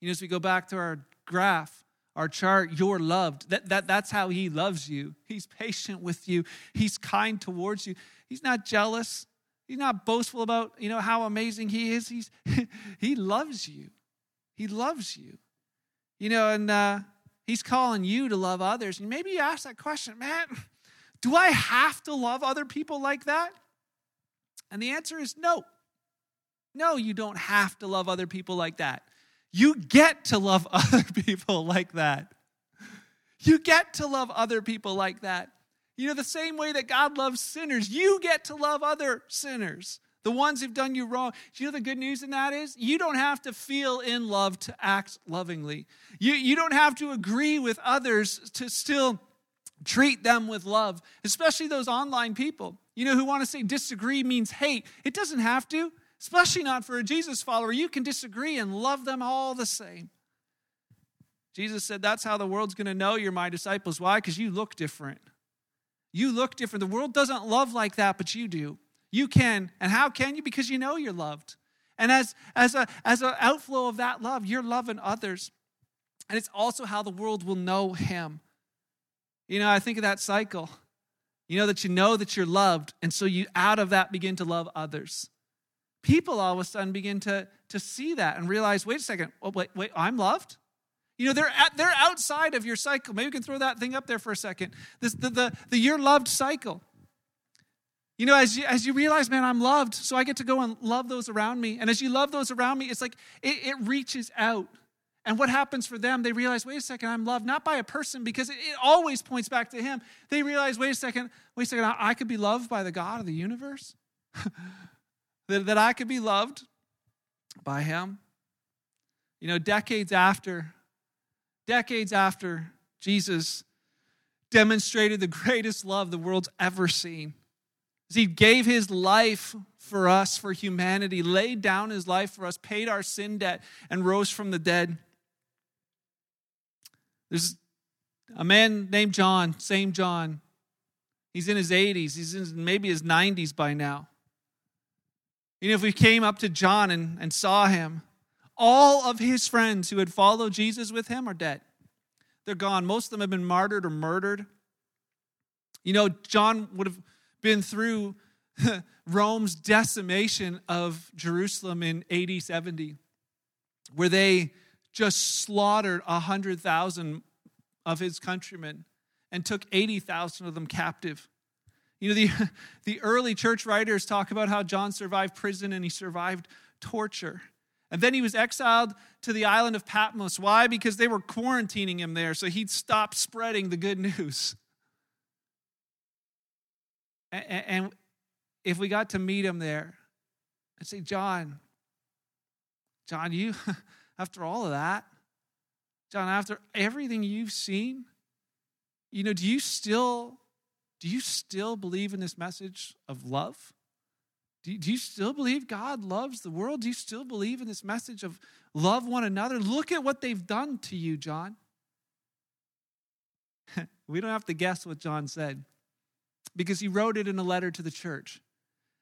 You 0.00 0.08
know, 0.08 0.10
as 0.10 0.20
we 0.20 0.26
go 0.26 0.40
back 0.40 0.68
to 0.68 0.76
our 0.76 0.98
graph, 1.26 1.84
our 2.16 2.28
chart, 2.28 2.72
you're 2.76 2.98
loved. 2.98 3.50
That, 3.50 3.68
that, 3.68 3.86
that's 3.86 4.10
how 4.10 4.30
He 4.30 4.48
loves 4.48 4.90
you. 4.90 5.14
He's 5.26 5.46
patient 5.46 6.02
with 6.02 6.28
you, 6.28 6.42
He's 6.74 6.98
kind 6.98 7.40
towards 7.40 7.86
you. 7.86 7.94
He's 8.28 8.42
not 8.42 8.66
jealous. 8.66 9.26
He's 9.68 9.76
not 9.78 10.06
boastful 10.06 10.40
about, 10.40 10.72
you 10.78 10.88
know, 10.88 10.98
how 10.98 11.24
amazing 11.24 11.68
he 11.68 11.92
is. 11.92 12.08
He's 12.08 12.30
he 12.98 13.14
loves 13.14 13.68
you. 13.68 13.90
He 14.54 14.66
loves 14.66 15.16
you. 15.16 15.36
You 16.18 16.30
know, 16.30 16.48
and 16.48 16.70
uh, 16.70 17.00
he's 17.46 17.62
calling 17.62 18.02
you 18.02 18.30
to 18.30 18.36
love 18.36 18.62
others. 18.62 18.98
And 18.98 19.08
maybe 19.08 19.30
you 19.32 19.40
ask 19.40 19.64
that 19.64 19.76
question, 19.76 20.18
man, 20.18 20.46
do 21.20 21.36
I 21.36 21.48
have 21.48 22.02
to 22.04 22.14
love 22.14 22.42
other 22.42 22.64
people 22.64 23.00
like 23.00 23.26
that? 23.26 23.50
And 24.70 24.82
the 24.82 24.90
answer 24.90 25.18
is 25.18 25.36
no. 25.36 25.62
No, 26.74 26.96
you 26.96 27.12
don't 27.12 27.36
have 27.36 27.78
to 27.80 27.86
love 27.86 28.08
other 28.08 28.26
people 28.26 28.56
like 28.56 28.78
that. 28.78 29.02
You 29.52 29.76
get 29.76 30.26
to 30.26 30.38
love 30.38 30.66
other 30.72 31.02
people 31.02 31.64
like 31.66 31.92
that. 31.92 32.32
You 33.40 33.58
get 33.58 33.94
to 33.94 34.06
love 34.06 34.30
other 34.30 34.62
people 34.62 34.94
like 34.94 35.20
that. 35.20 35.50
You 35.98 36.06
know, 36.06 36.14
the 36.14 36.22
same 36.22 36.56
way 36.56 36.70
that 36.72 36.86
God 36.86 37.18
loves 37.18 37.40
sinners, 37.40 37.90
you 37.90 38.20
get 38.20 38.44
to 38.44 38.54
love 38.54 38.84
other 38.84 39.24
sinners, 39.26 39.98
the 40.22 40.30
ones 40.30 40.62
who've 40.62 40.72
done 40.72 40.94
you 40.94 41.06
wrong. 41.06 41.32
Do 41.54 41.64
you 41.64 41.70
know 41.70 41.76
the 41.76 41.82
good 41.82 41.98
news 41.98 42.22
in 42.22 42.30
that 42.30 42.52
is? 42.52 42.76
You 42.78 42.98
don't 42.98 43.16
have 43.16 43.42
to 43.42 43.52
feel 43.52 43.98
in 43.98 44.28
love 44.28 44.60
to 44.60 44.76
act 44.80 45.18
lovingly. 45.26 45.86
You, 46.20 46.34
you 46.34 46.54
don't 46.54 46.72
have 46.72 46.94
to 46.96 47.10
agree 47.10 47.58
with 47.58 47.80
others 47.84 48.48
to 48.54 48.70
still 48.70 49.18
treat 49.84 50.22
them 50.22 50.46
with 50.46 50.64
love, 50.64 51.02
especially 51.24 51.66
those 51.66 51.88
online 51.88 52.36
people, 52.36 52.78
you 52.94 53.04
know, 53.04 53.16
who 53.16 53.24
want 53.24 53.42
to 53.42 53.46
say 53.46 53.64
disagree 53.64 54.22
means 54.22 54.52
hate. 54.52 54.86
It 55.04 55.14
doesn't 55.14 55.40
have 55.40 55.66
to, 55.70 55.92
especially 56.20 56.62
not 56.62 56.84
for 56.84 56.98
a 56.98 57.02
Jesus 57.02 57.42
follower. 57.42 57.72
You 57.72 57.88
can 57.88 58.04
disagree 58.04 58.56
and 58.56 58.72
love 58.72 59.04
them 59.04 59.20
all 59.20 59.56
the 59.56 59.66
same. 59.66 60.10
Jesus 61.54 61.82
said, 61.82 62.02
That's 62.02 62.22
how 62.22 62.36
the 62.36 62.46
world's 62.46 62.74
going 62.74 62.86
to 62.86 62.94
know 62.94 63.16
you're 63.16 63.32
my 63.32 63.48
disciples. 63.48 64.00
Why? 64.00 64.18
Because 64.18 64.38
you 64.38 64.52
look 64.52 64.76
different. 64.76 65.18
You 66.12 66.32
look 66.32 66.56
different. 66.56 66.80
The 66.80 66.86
world 66.86 67.12
doesn't 67.12 67.46
love 67.46 67.72
like 67.72 67.96
that, 67.96 68.18
but 68.18 68.34
you 68.34 68.48
do. 68.48 68.78
You 69.10 69.28
can. 69.28 69.70
And 69.80 69.90
how 69.90 70.10
can 70.10 70.36
you? 70.36 70.42
Because 70.42 70.70
you 70.70 70.78
know 70.78 70.96
you're 70.96 71.12
loved. 71.12 71.56
And 71.98 72.12
as, 72.12 72.34
as, 72.54 72.74
a, 72.74 72.86
as 73.04 73.22
an 73.22 73.34
outflow 73.40 73.88
of 73.88 73.96
that 73.96 74.22
love, 74.22 74.46
you're 74.46 74.62
loving 74.62 74.98
others. 74.98 75.50
And 76.28 76.36
it's 76.36 76.50
also 76.54 76.84
how 76.84 77.02
the 77.02 77.10
world 77.10 77.44
will 77.44 77.56
know 77.56 77.92
him. 77.92 78.40
You 79.48 79.58
know, 79.58 79.68
I 79.68 79.78
think 79.78 79.98
of 79.98 80.02
that 80.02 80.20
cycle. 80.20 80.68
You 81.48 81.58
know, 81.58 81.66
that 81.66 81.82
you 81.82 81.90
know 81.90 82.16
that 82.18 82.36
you're 82.36 82.44
loved, 82.44 82.92
and 83.00 83.12
so 83.12 83.24
you 83.24 83.46
out 83.56 83.78
of 83.78 83.88
that 83.88 84.12
begin 84.12 84.36
to 84.36 84.44
love 84.44 84.68
others. 84.76 85.30
People 86.02 86.40
all 86.40 86.52
of 86.52 86.58
a 86.60 86.64
sudden 86.64 86.92
begin 86.92 87.20
to, 87.20 87.48
to 87.70 87.80
see 87.80 88.14
that 88.14 88.36
and 88.36 88.50
realize, 88.50 88.84
wait 88.84 89.00
a 89.00 89.02
second, 89.02 89.32
oh, 89.40 89.50
wait, 89.50 89.70
wait, 89.74 89.90
I'm 89.96 90.18
loved? 90.18 90.58
You 91.18 91.26
know, 91.26 91.32
they're, 91.32 91.48
at, 91.48 91.76
they're 91.76 91.92
outside 91.96 92.54
of 92.54 92.64
your 92.64 92.76
cycle. 92.76 93.12
Maybe 93.12 93.26
we 93.26 93.32
can 93.32 93.42
throw 93.42 93.58
that 93.58 93.78
thing 93.78 93.94
up 93.94 94.06
there 94.06 94.20
for 94.20 94.32
a 94.32 94.36
second. 94.36 94.72
This, 95.00 95.12
the, 95.12 95.30
the, 95.30 95.52
the 95.68 95.78
you're 95.78 95.98
loved 95.98 96.28
cycle. 96.28 96.80
You 98.16 98.26
know, 98.26 98.36
as 98.36 98.56
you, 98.56 98.64
as 98.64 98.86
you 98.86 98.92
realize, 98.92 99.28
man, 99.28 99.44
I'm 99.44 99.60
loved, 99.60 99.94
so 99.94 100.16
I 100.16 100.24
get 100.24 100.36
to 100.38 100.44
go 100.44 100.60
and 100.62 100.76
love 100.80 101.08
those 101.08 101.28
around 101.28 101.60
me. 101.60 101.78
And 101.80 101.90
as 101.90 102.00
you 102.00 102.08
love 102.08 102.32
those 102.32 102.50
around 102.50 102.78
me, 102.78 102.86
it's 102.86 103.00
like 103.00 103.14
it, 103.42 103.66
it 103.66 103.76
reaches 103.82 104.30
out. 104.36 104.66
And 105.24 105.38
what 105.38 105.50
happens 105.50 105.86
for 105.86 105.98
them, 105.98 106.22
they 106.22 106.32
realize, 106.32 106.64
wait 106.64 106.78
a 106.78 106.80
second, 106.80 107.10
I'm 107.10 107.24
loved 107.24 107.44
not 107.44 107.64
by 107.64 107.76
a 107.76 107.84
person 107.84 108.24
because 108.24 108.48
it, 108.48 108.54
it 108.54 108.76
always 108.82 109.22
points 109.22 109.48
back 109.48 109.70
to 109.70 109.82
Him. 109.82 110.00
They 110.30 110.42
realize, 110.42 110.78
wait 110.78 110.90
a 110.90 110.94
second, 110.94 111.30
wait 111.54 111.64
a 111.64 111.66
second, 111.66 111.84
I, 111.84 111.96
I 111.98 112.14
could 112.14 112.28
be 112.28 112.36
loved 112.36 112.70
by 112.70 112.82
the 112.82 112.92
God 112.92 113.20
of 113.20 113.26
the 113.26 113.34
universe. 113.34 113.94
that, 115.48 115.66
that 115.66 115.78
I 115.78 115.92
could 115.92 116.08
be 116.08 116.18
loved 116.18 116.62
by 117.62 117.82
Him. 117.82 118.18
You 119.40 119.48
know, 119.48 119.58
decades 119.58 120.10
after, 120.10 120.74
decades 121.68 122.14
after 122.14 122.72
Jesus 122.98 123.62
demonstrated 124.50 125.20
the 125.20 125.26
greatest 125.26 125.84
love 125.84 126.10
the 126.10 126.18
world's 126.18 126.48
ever 126.58 126.88
seen 126.88 127.34
As 128.10 128.16
he 128.16 128.24
gave 128.24 128.64
his 128.64 128.90
life 128.90 129.54
for 129.78 130.08
us, 130.08 130.38
for 130.38 130.52
humanity, 130.52 131.22
laid 131.22 131.60
down 131.60 131.90
his 131.90 132.08
life 132.08 132.30
for 132.30 132.46
us, 132.46 132.56
paid 132.56 132.88
our 132.88 133.02
sin 133.02 133.36
debt, 133.36 133.62
and 133.90 134.04
rose 134.04 134.30
from 134.30 134.50
the 134.50 134.58
dead. 134.58 134.96
There's 137.30 137.56
a 138.34 138.44
man 138.44 138.88
named 138.90 139.12
John, 139.12 139.58
same 139.60 139.92
John. 139.92 140.40
He's 141.34 141.48
in 141.48 141.58
his 141.58 141.70
80s, 141.70 142.16
he's 142.16 142.34
in 142.34 142.64
maybe 142.64 142.88
his 142.88 143.02
90s 143.02 143.54
by 143.54 143.74
now. 143.74 144.08
You 145.60 145.68
know, 145.68 145.74
if 145.74 145.82
we 145.82 145.92
came 145.92 146.24
up 146.24 146.38
to 146.38 146.48
John 146.48 146.90
and, 146.90 147.18
and 147.20 147.30
saw 147.30 147.66
him, 147.66 148.02
all 148.58 149.08
of 149.08 149.18
his 149.18 149.46
friends 149.46 149.90
who 149.90 149.98
had 149.98 150.12
followed 150.12 150.52
Jesus 150.52 150.92
with 150.92 151.08
him 151.08 151.28
are 151.28 151.34
dead. 151.34 151.60
They're 152.44 152.54
gone. 152.54 152.86
Most 152.86 153.06
of 153.06 153.10
them 153.10 153.20
have 153.20 153.30
been 153.30 153.44
martyred 153.44 153.86
or 153.86 153.90
murdered. 153.90 154.46
You 155.84 155.92
know, 155.92 156.08
John 156.08 156.68
would 156.74 156.86
have 156.86 156.98
been 157.40 157.62
through 157.62 158.16
Rome's 159.06 159.54
decimation 159.54 160.60
of 160.68 161.10
Jerusalem 161.14 161.82
in 161.82 162.04
AD 162.10 162.42
70, 162.42 162.96
where 163.94 164.08
they 164.08 164.52
just 164.92 165.42
slaughtered 165.42 166.02
100,000 166.06 167.22
of 167.86 168.00
his 168.00 168.18
countrymen 168.18 168.84
and 169.30 169.44
took 169.44 169.64
80,000 169.70 170.46
of 170.46 170.54
them 170.54 170.66
captive. 170.66 171.28
You 172.00 172.08
know, 172.08 172.14
the, 172.14 172.30
the 172.84 173.00
early 173.02 173.34
church 173.34 173.66
writers 173.66 174.04
talk 174.04 174.30
about 174.30 174.48
how 174.48 174.62
John 174.62 174.92
survived 174.92 175.36
prison 175.36 175.72
and 175.72 175.84
he 175.84 175.90
survived 175.90 176.48
torture. 176.80 177.42
And 177.90 178.00
then 178.00 178.12
he 178.12 178.20
was 178.20 178.34
exiled 178.34 178.94
to 179.22 179.32
the 179.32 179.44
island 179.44 179.74
of 179.74 179.86
Patmos. 179.86 180.38
Why? 180.38 180.66
Because 180.66 180.96
they 180.96 181.08
were 181.08 181.20
quarantining 181.20 181.98
him 181.98 182.14
there, 182.14 182.34
so 182.34 182.46
he'd 182.46 182.70
stop 182.70 183.14
spreading 183.14 183.70
the 183.70 183.76
good 183.76 183.98
news. 183.98 184.56
And, 187.32 187.92
if 188.64 188.76
we 188.78 188.88
got 188.88 189.10
to 189.10 189.18
meet 189.18 189.46
him 189.46 189.60
there 189.60 189.94
I'd 190.80 190.86
say, 190.86 191.00
John, 191.00 191.58
John, 193.08 193.32
you, 193.32 193.54
after 194.18 194.44
all 194.44 194.64
of 194.64 194.70
that, 194.70 195.04
John, 196.10 196.28
after 196.28 196.60
everything 196.74 197.22
you've 197.22 197.52
seen, 197.52 198.04
you 199.10 199.24
know, 199.24 199.32
do 199.32 199.46
you 199.46 199.60
still 199.60 200.38
do 201.00 201.08
you 201.08 201.20
still 201.20 201.76
believe 201.76 202.12
in 202.12 202.18
this 202.18 202.36
message 202.36 202.96
of 203.08 203.24
love? 203.24 203.72
Do 204.68 204.72
you, 204.72 204.78
do 204.78 204.92
you 204.92 204.98
still 204.98 205.32
believe 205.32 205.66
God 205.66 206.04
loves 206.04 206.42
the 206.42 206.50
world? 206.50 206.82
Do 206.82 206.88
you 206.88 206.92
still 206.92 207.24
believe 207.24 207.62
in 207.62 207.66
this 207.66 207.82
message 207.82 208.22
of 208.22 208.38
love 208.74 209.08
one 209.08 209.24
another? 209.24 209.58
Look 209.58 209.92
at 209.92 210.04
what 210.04 210.20
they've 210.20 210.46
done 210.46 210.76
to 210.80 210.94
you, 210.94 211.16
John. 211.16 211.56
we 214.08 214.20
don't 214.20 214.28
have 214.28 214.44
to 214.44 214.52
guess 214.52 214.84
what 214.84 214.98
John 214.98 215.26
said 215.26 215.64
because 216.54 216.80
he 216.80 216.86
wrote 216.86 217.16
it 217.16 217.26
in 217.26 217.38
a 217.38 217.42
letter 217.42 217.70
to 217.70 217.80
the 217.80 217.90
church. 217.90 218.42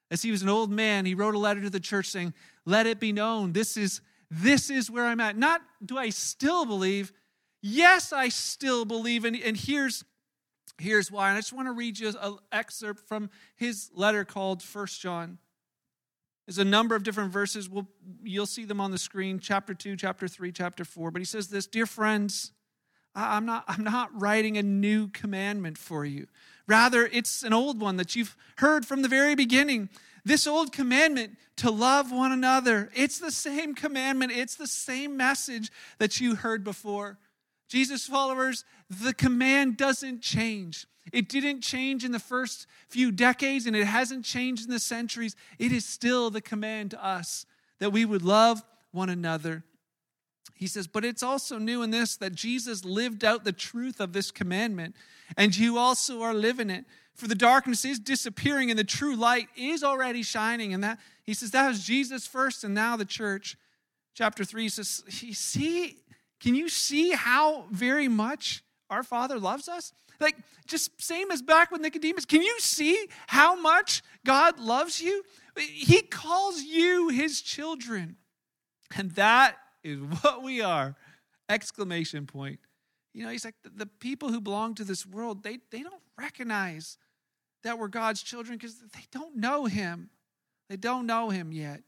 As 0.09 0.21
he 0.21 0.31
was 0.31 0.41
an 0.41 0.47
old 0.47 0.71
man, 0.71 1.05
he 1.05 1.15
wrote 1.15 1.35
a 1.35 1.37
letter 1.37 1.59
to 1.59 1.69
the 1.69 1.81
church 1.81 2.05
saying, 2.05 2.33
Let 2.65 2.87
it 2.87 3.01
be 3.01 3.11
known, 3.11 3.51
this 3.51 3.75
is, 3.75 3.99
this 4.31 4.69
is 4.69 4.89
where 4.89 5.03
I'm 5.03 5.19
at. 5.19 5.35
Not 5.35 5.59
do 5.85 5.97
I 5.97 6.11
still 6.11 6.65
believe? 6.65 7.11
Yes, 7.61 8.13
I 8.13 8.29
still 8.29 8.85
believe. 8.85 9.25
And, 9.25 9.35
and 9.35 9.57
here's, 9.57 10.05
here's 10.77 11.11
why. 11.11 11.27
And 11.27 11.37
I 11.37 11.41
just 11.41 11.51
want 11.51 11.67
to 11.67 11.73
read 11.73 11.99
you 11.99 12.13
an 12.21 12.37
excerpt 12.53 13.01
from 13.05 13.29
his 13.57 13.91
letter 13.93 14.23
called 14.23 14.63
First 14.63 15.01
John. 15.01 15.39
There's 16.47 16.57
a 16.57 16.65
number 16.65 16.95
of 16.95 17.03
different 17.03 17.31
verses. 17.31 17.69
We'll, 17.69 17.87
you'll 18.23 18.45
see 18.45 18.63
them 18.63 18.79
on 18.79 18.91
the 18.91 18.97
screen 18.97 19.37
chapter 19.39 19.73
2, 19.73 19.97
chapter 19.97 20.29
3, 20.29 20.51
chapter 20.53 20.85
4. 20.85 21.11
But 21.11 21.19
he 21.19 21.25
says 21.25 21.49
this 21.49 21.67
Dear 21.67 21.85
friends, 21.85 22.53
I'm 23.13 23.45
not, 23.45 23.65
I'm 23.67 23.83
not 23.83 24.09
writing 24.19 24.57
a 24.57 24.63
new 24.63 25.09
commandment 25.09 25.77
for 25.77 26.05
you. 26.05 26.27
Rather, 26.65 27.05
it's 27.05 27.43
an 27.43 27.51
old 27.51 27.81
one 27.81 27.97
that 27.97 28.15
you've 28.15 28.37
heard 28.57 28.85
from 28.85 29.01
the 29.01 29.09
very 29.09 29.35
beginning. 29.35 29.89
This 30.23 30.47
old 30.47 30.71
commandment 30.71 31.37
to 31.57 31.71
love 31.71 32.11
one 32.11 32.31
another, 32.31 32.89
it's 32.93 33.17
the 33.17 33.31
same 33.31 33.73
commandment, 33.73 34.31
it's 34.31 34.55
the 34.55 34.67
same 34.67 35.17
message 35.17 35.71
that 35.99 36.21
you 36.21 36.35
heard 36.35 36.63
before. 36.63 37.17
Jesus 37.67 38.05
followers, 38.05 38.63
the 38.89 39.13
command 39.13 39.77
doesn't 39.77 40.21
change. 40.21 40.85
It 41.13 41.29
didn't 41.29 41.61
change 41.61 42.03
in 42.03 42.11
the 42.11 42.19
first 42.19 42.67
few 42.89 43.11
decades 43.11 43.65
and 43.65 43.75
it 43.75 43.85
hasn't 43.85 44.25
changed 44.25 44.65
in 44.65 44.71
the 44.71 44.79
centuries. 44.79 45.35
It 45.59 45.71
is 45.71 45.85
still 45.85 46.29
the 46.29 46.41
command 46.41 46.91
to 46.91 47.05
us 47.05 47.45
that 47.79 47.91
we 47.91 48.05
would 48.05 48.21
love 48.21 48.63
one 48.91 49.09
another. 49.09 49.63
He 50.55 50.67
says, 50.67 50.87
but 50.87 51.05
it's 51.05 51.21
also 51.21 51.59
new 51.59 51.83
in 51.83 51.91
this 51.91 52.17
that 52.17 52.33
Jesus 52.33 52.83
lived 52.83 53.23
out 53.23 53.43
the 53.43 53.51
truth 53.51 53.99
of 53.99 54.11
this 54.11 54.31
commandment, 54.31 54.95
and 55.35 55.55
you 55.55 55.77
also 55.77 56.23
are 56.23 56.33
living 56.33 56.71
it. 56.71 56.85
For 57.13 57.27
the 57.27 57.35
darkness 57.35 57.85
is 57.85 57.99
disappearing, 57.99 58.71
and 58.71 58.79
the 58.79 58.83
true 58.83 59.15
light 59.15 59.49
is 59.55 59.83
already 59.83 60.23
shining. 60.23 60.73
And 60.73 60.83
that 60.83 60.99
he 61.23 61.33
says 61.35 61.51
that 61.51 61.67
was 61.67 61.83
Jesus 61.83 62.25
first, 62.25 62.63
and 62.63 62.73
now 62.73 62.95
the 62.95 63.05
church. 63.05 63.55
Chapter 64.15 64.43
three 64.43 64.69
says, 64.69 65.03
"You 65.21 65.33
see, 65.33 65.97
can 66.39 66.55
you 66.55 66.69
see 66.69 67.11
how 67.11 67.67
very 67.69 68.07
much 68.07 68.63
our 68.89 69.03
Father 69.03 69.39
loves 69.39 69.67
us? 69.67 69.93
Like 70.19 70.37
just 70.65 71.01
same 71.01 71.31
as 71.31 71.41
back 71.41 71.71
with 71.71 71.81
Nicodemus. 71.81 72.25
Can 72.25 72.41
you 72.41 72.59
see 72.59 73.07
how 73.27 73.55
much 73.55 74.01
God 74.25 74.59
loves 74.59 75.01
you? 75.01 75.23
He 75.57 76.01
calls 76.01 76.61
you 76.61 77.09
His 77.09 77.41
children, 77.41 78.17
and 78.95 79.11
that 79.11 79.57
is 79.83 79.99
what 80.21 80.43
we 80.43 80.61
are. 80.61 80.95
Exclamation 81.49 82.25
point. 82.25 82.59
You 83.13 83.23
know, 83.23 83.31
he's 83.31 83.45
like, 83.45 83.55
the, 83.63 83.69
the 83.69 83.85
people 83.85 84.29
who 84.29 84.39
belong 84.39 84.75
to 84.75 84.83
this 84.83 85.05
world, 85.05 85.41
they, 85.41 85.57
they 85.71 85.81
don't 85.81 86.03
recognize 86.19 86.97
that 87.63 87.79
we're 87.79 87.87
God's 87.87 88.21
children 88.21 88.57
because 88.57 88.77
they 88.79 89.05
don't 89.11 89.35
know 89.35 89.65
him. 89.65 90.11
They 90.69 90.75
don't 90.75 91.07
know 91.07 91.29
him 91.29 91.51
yet. 91.51 91.81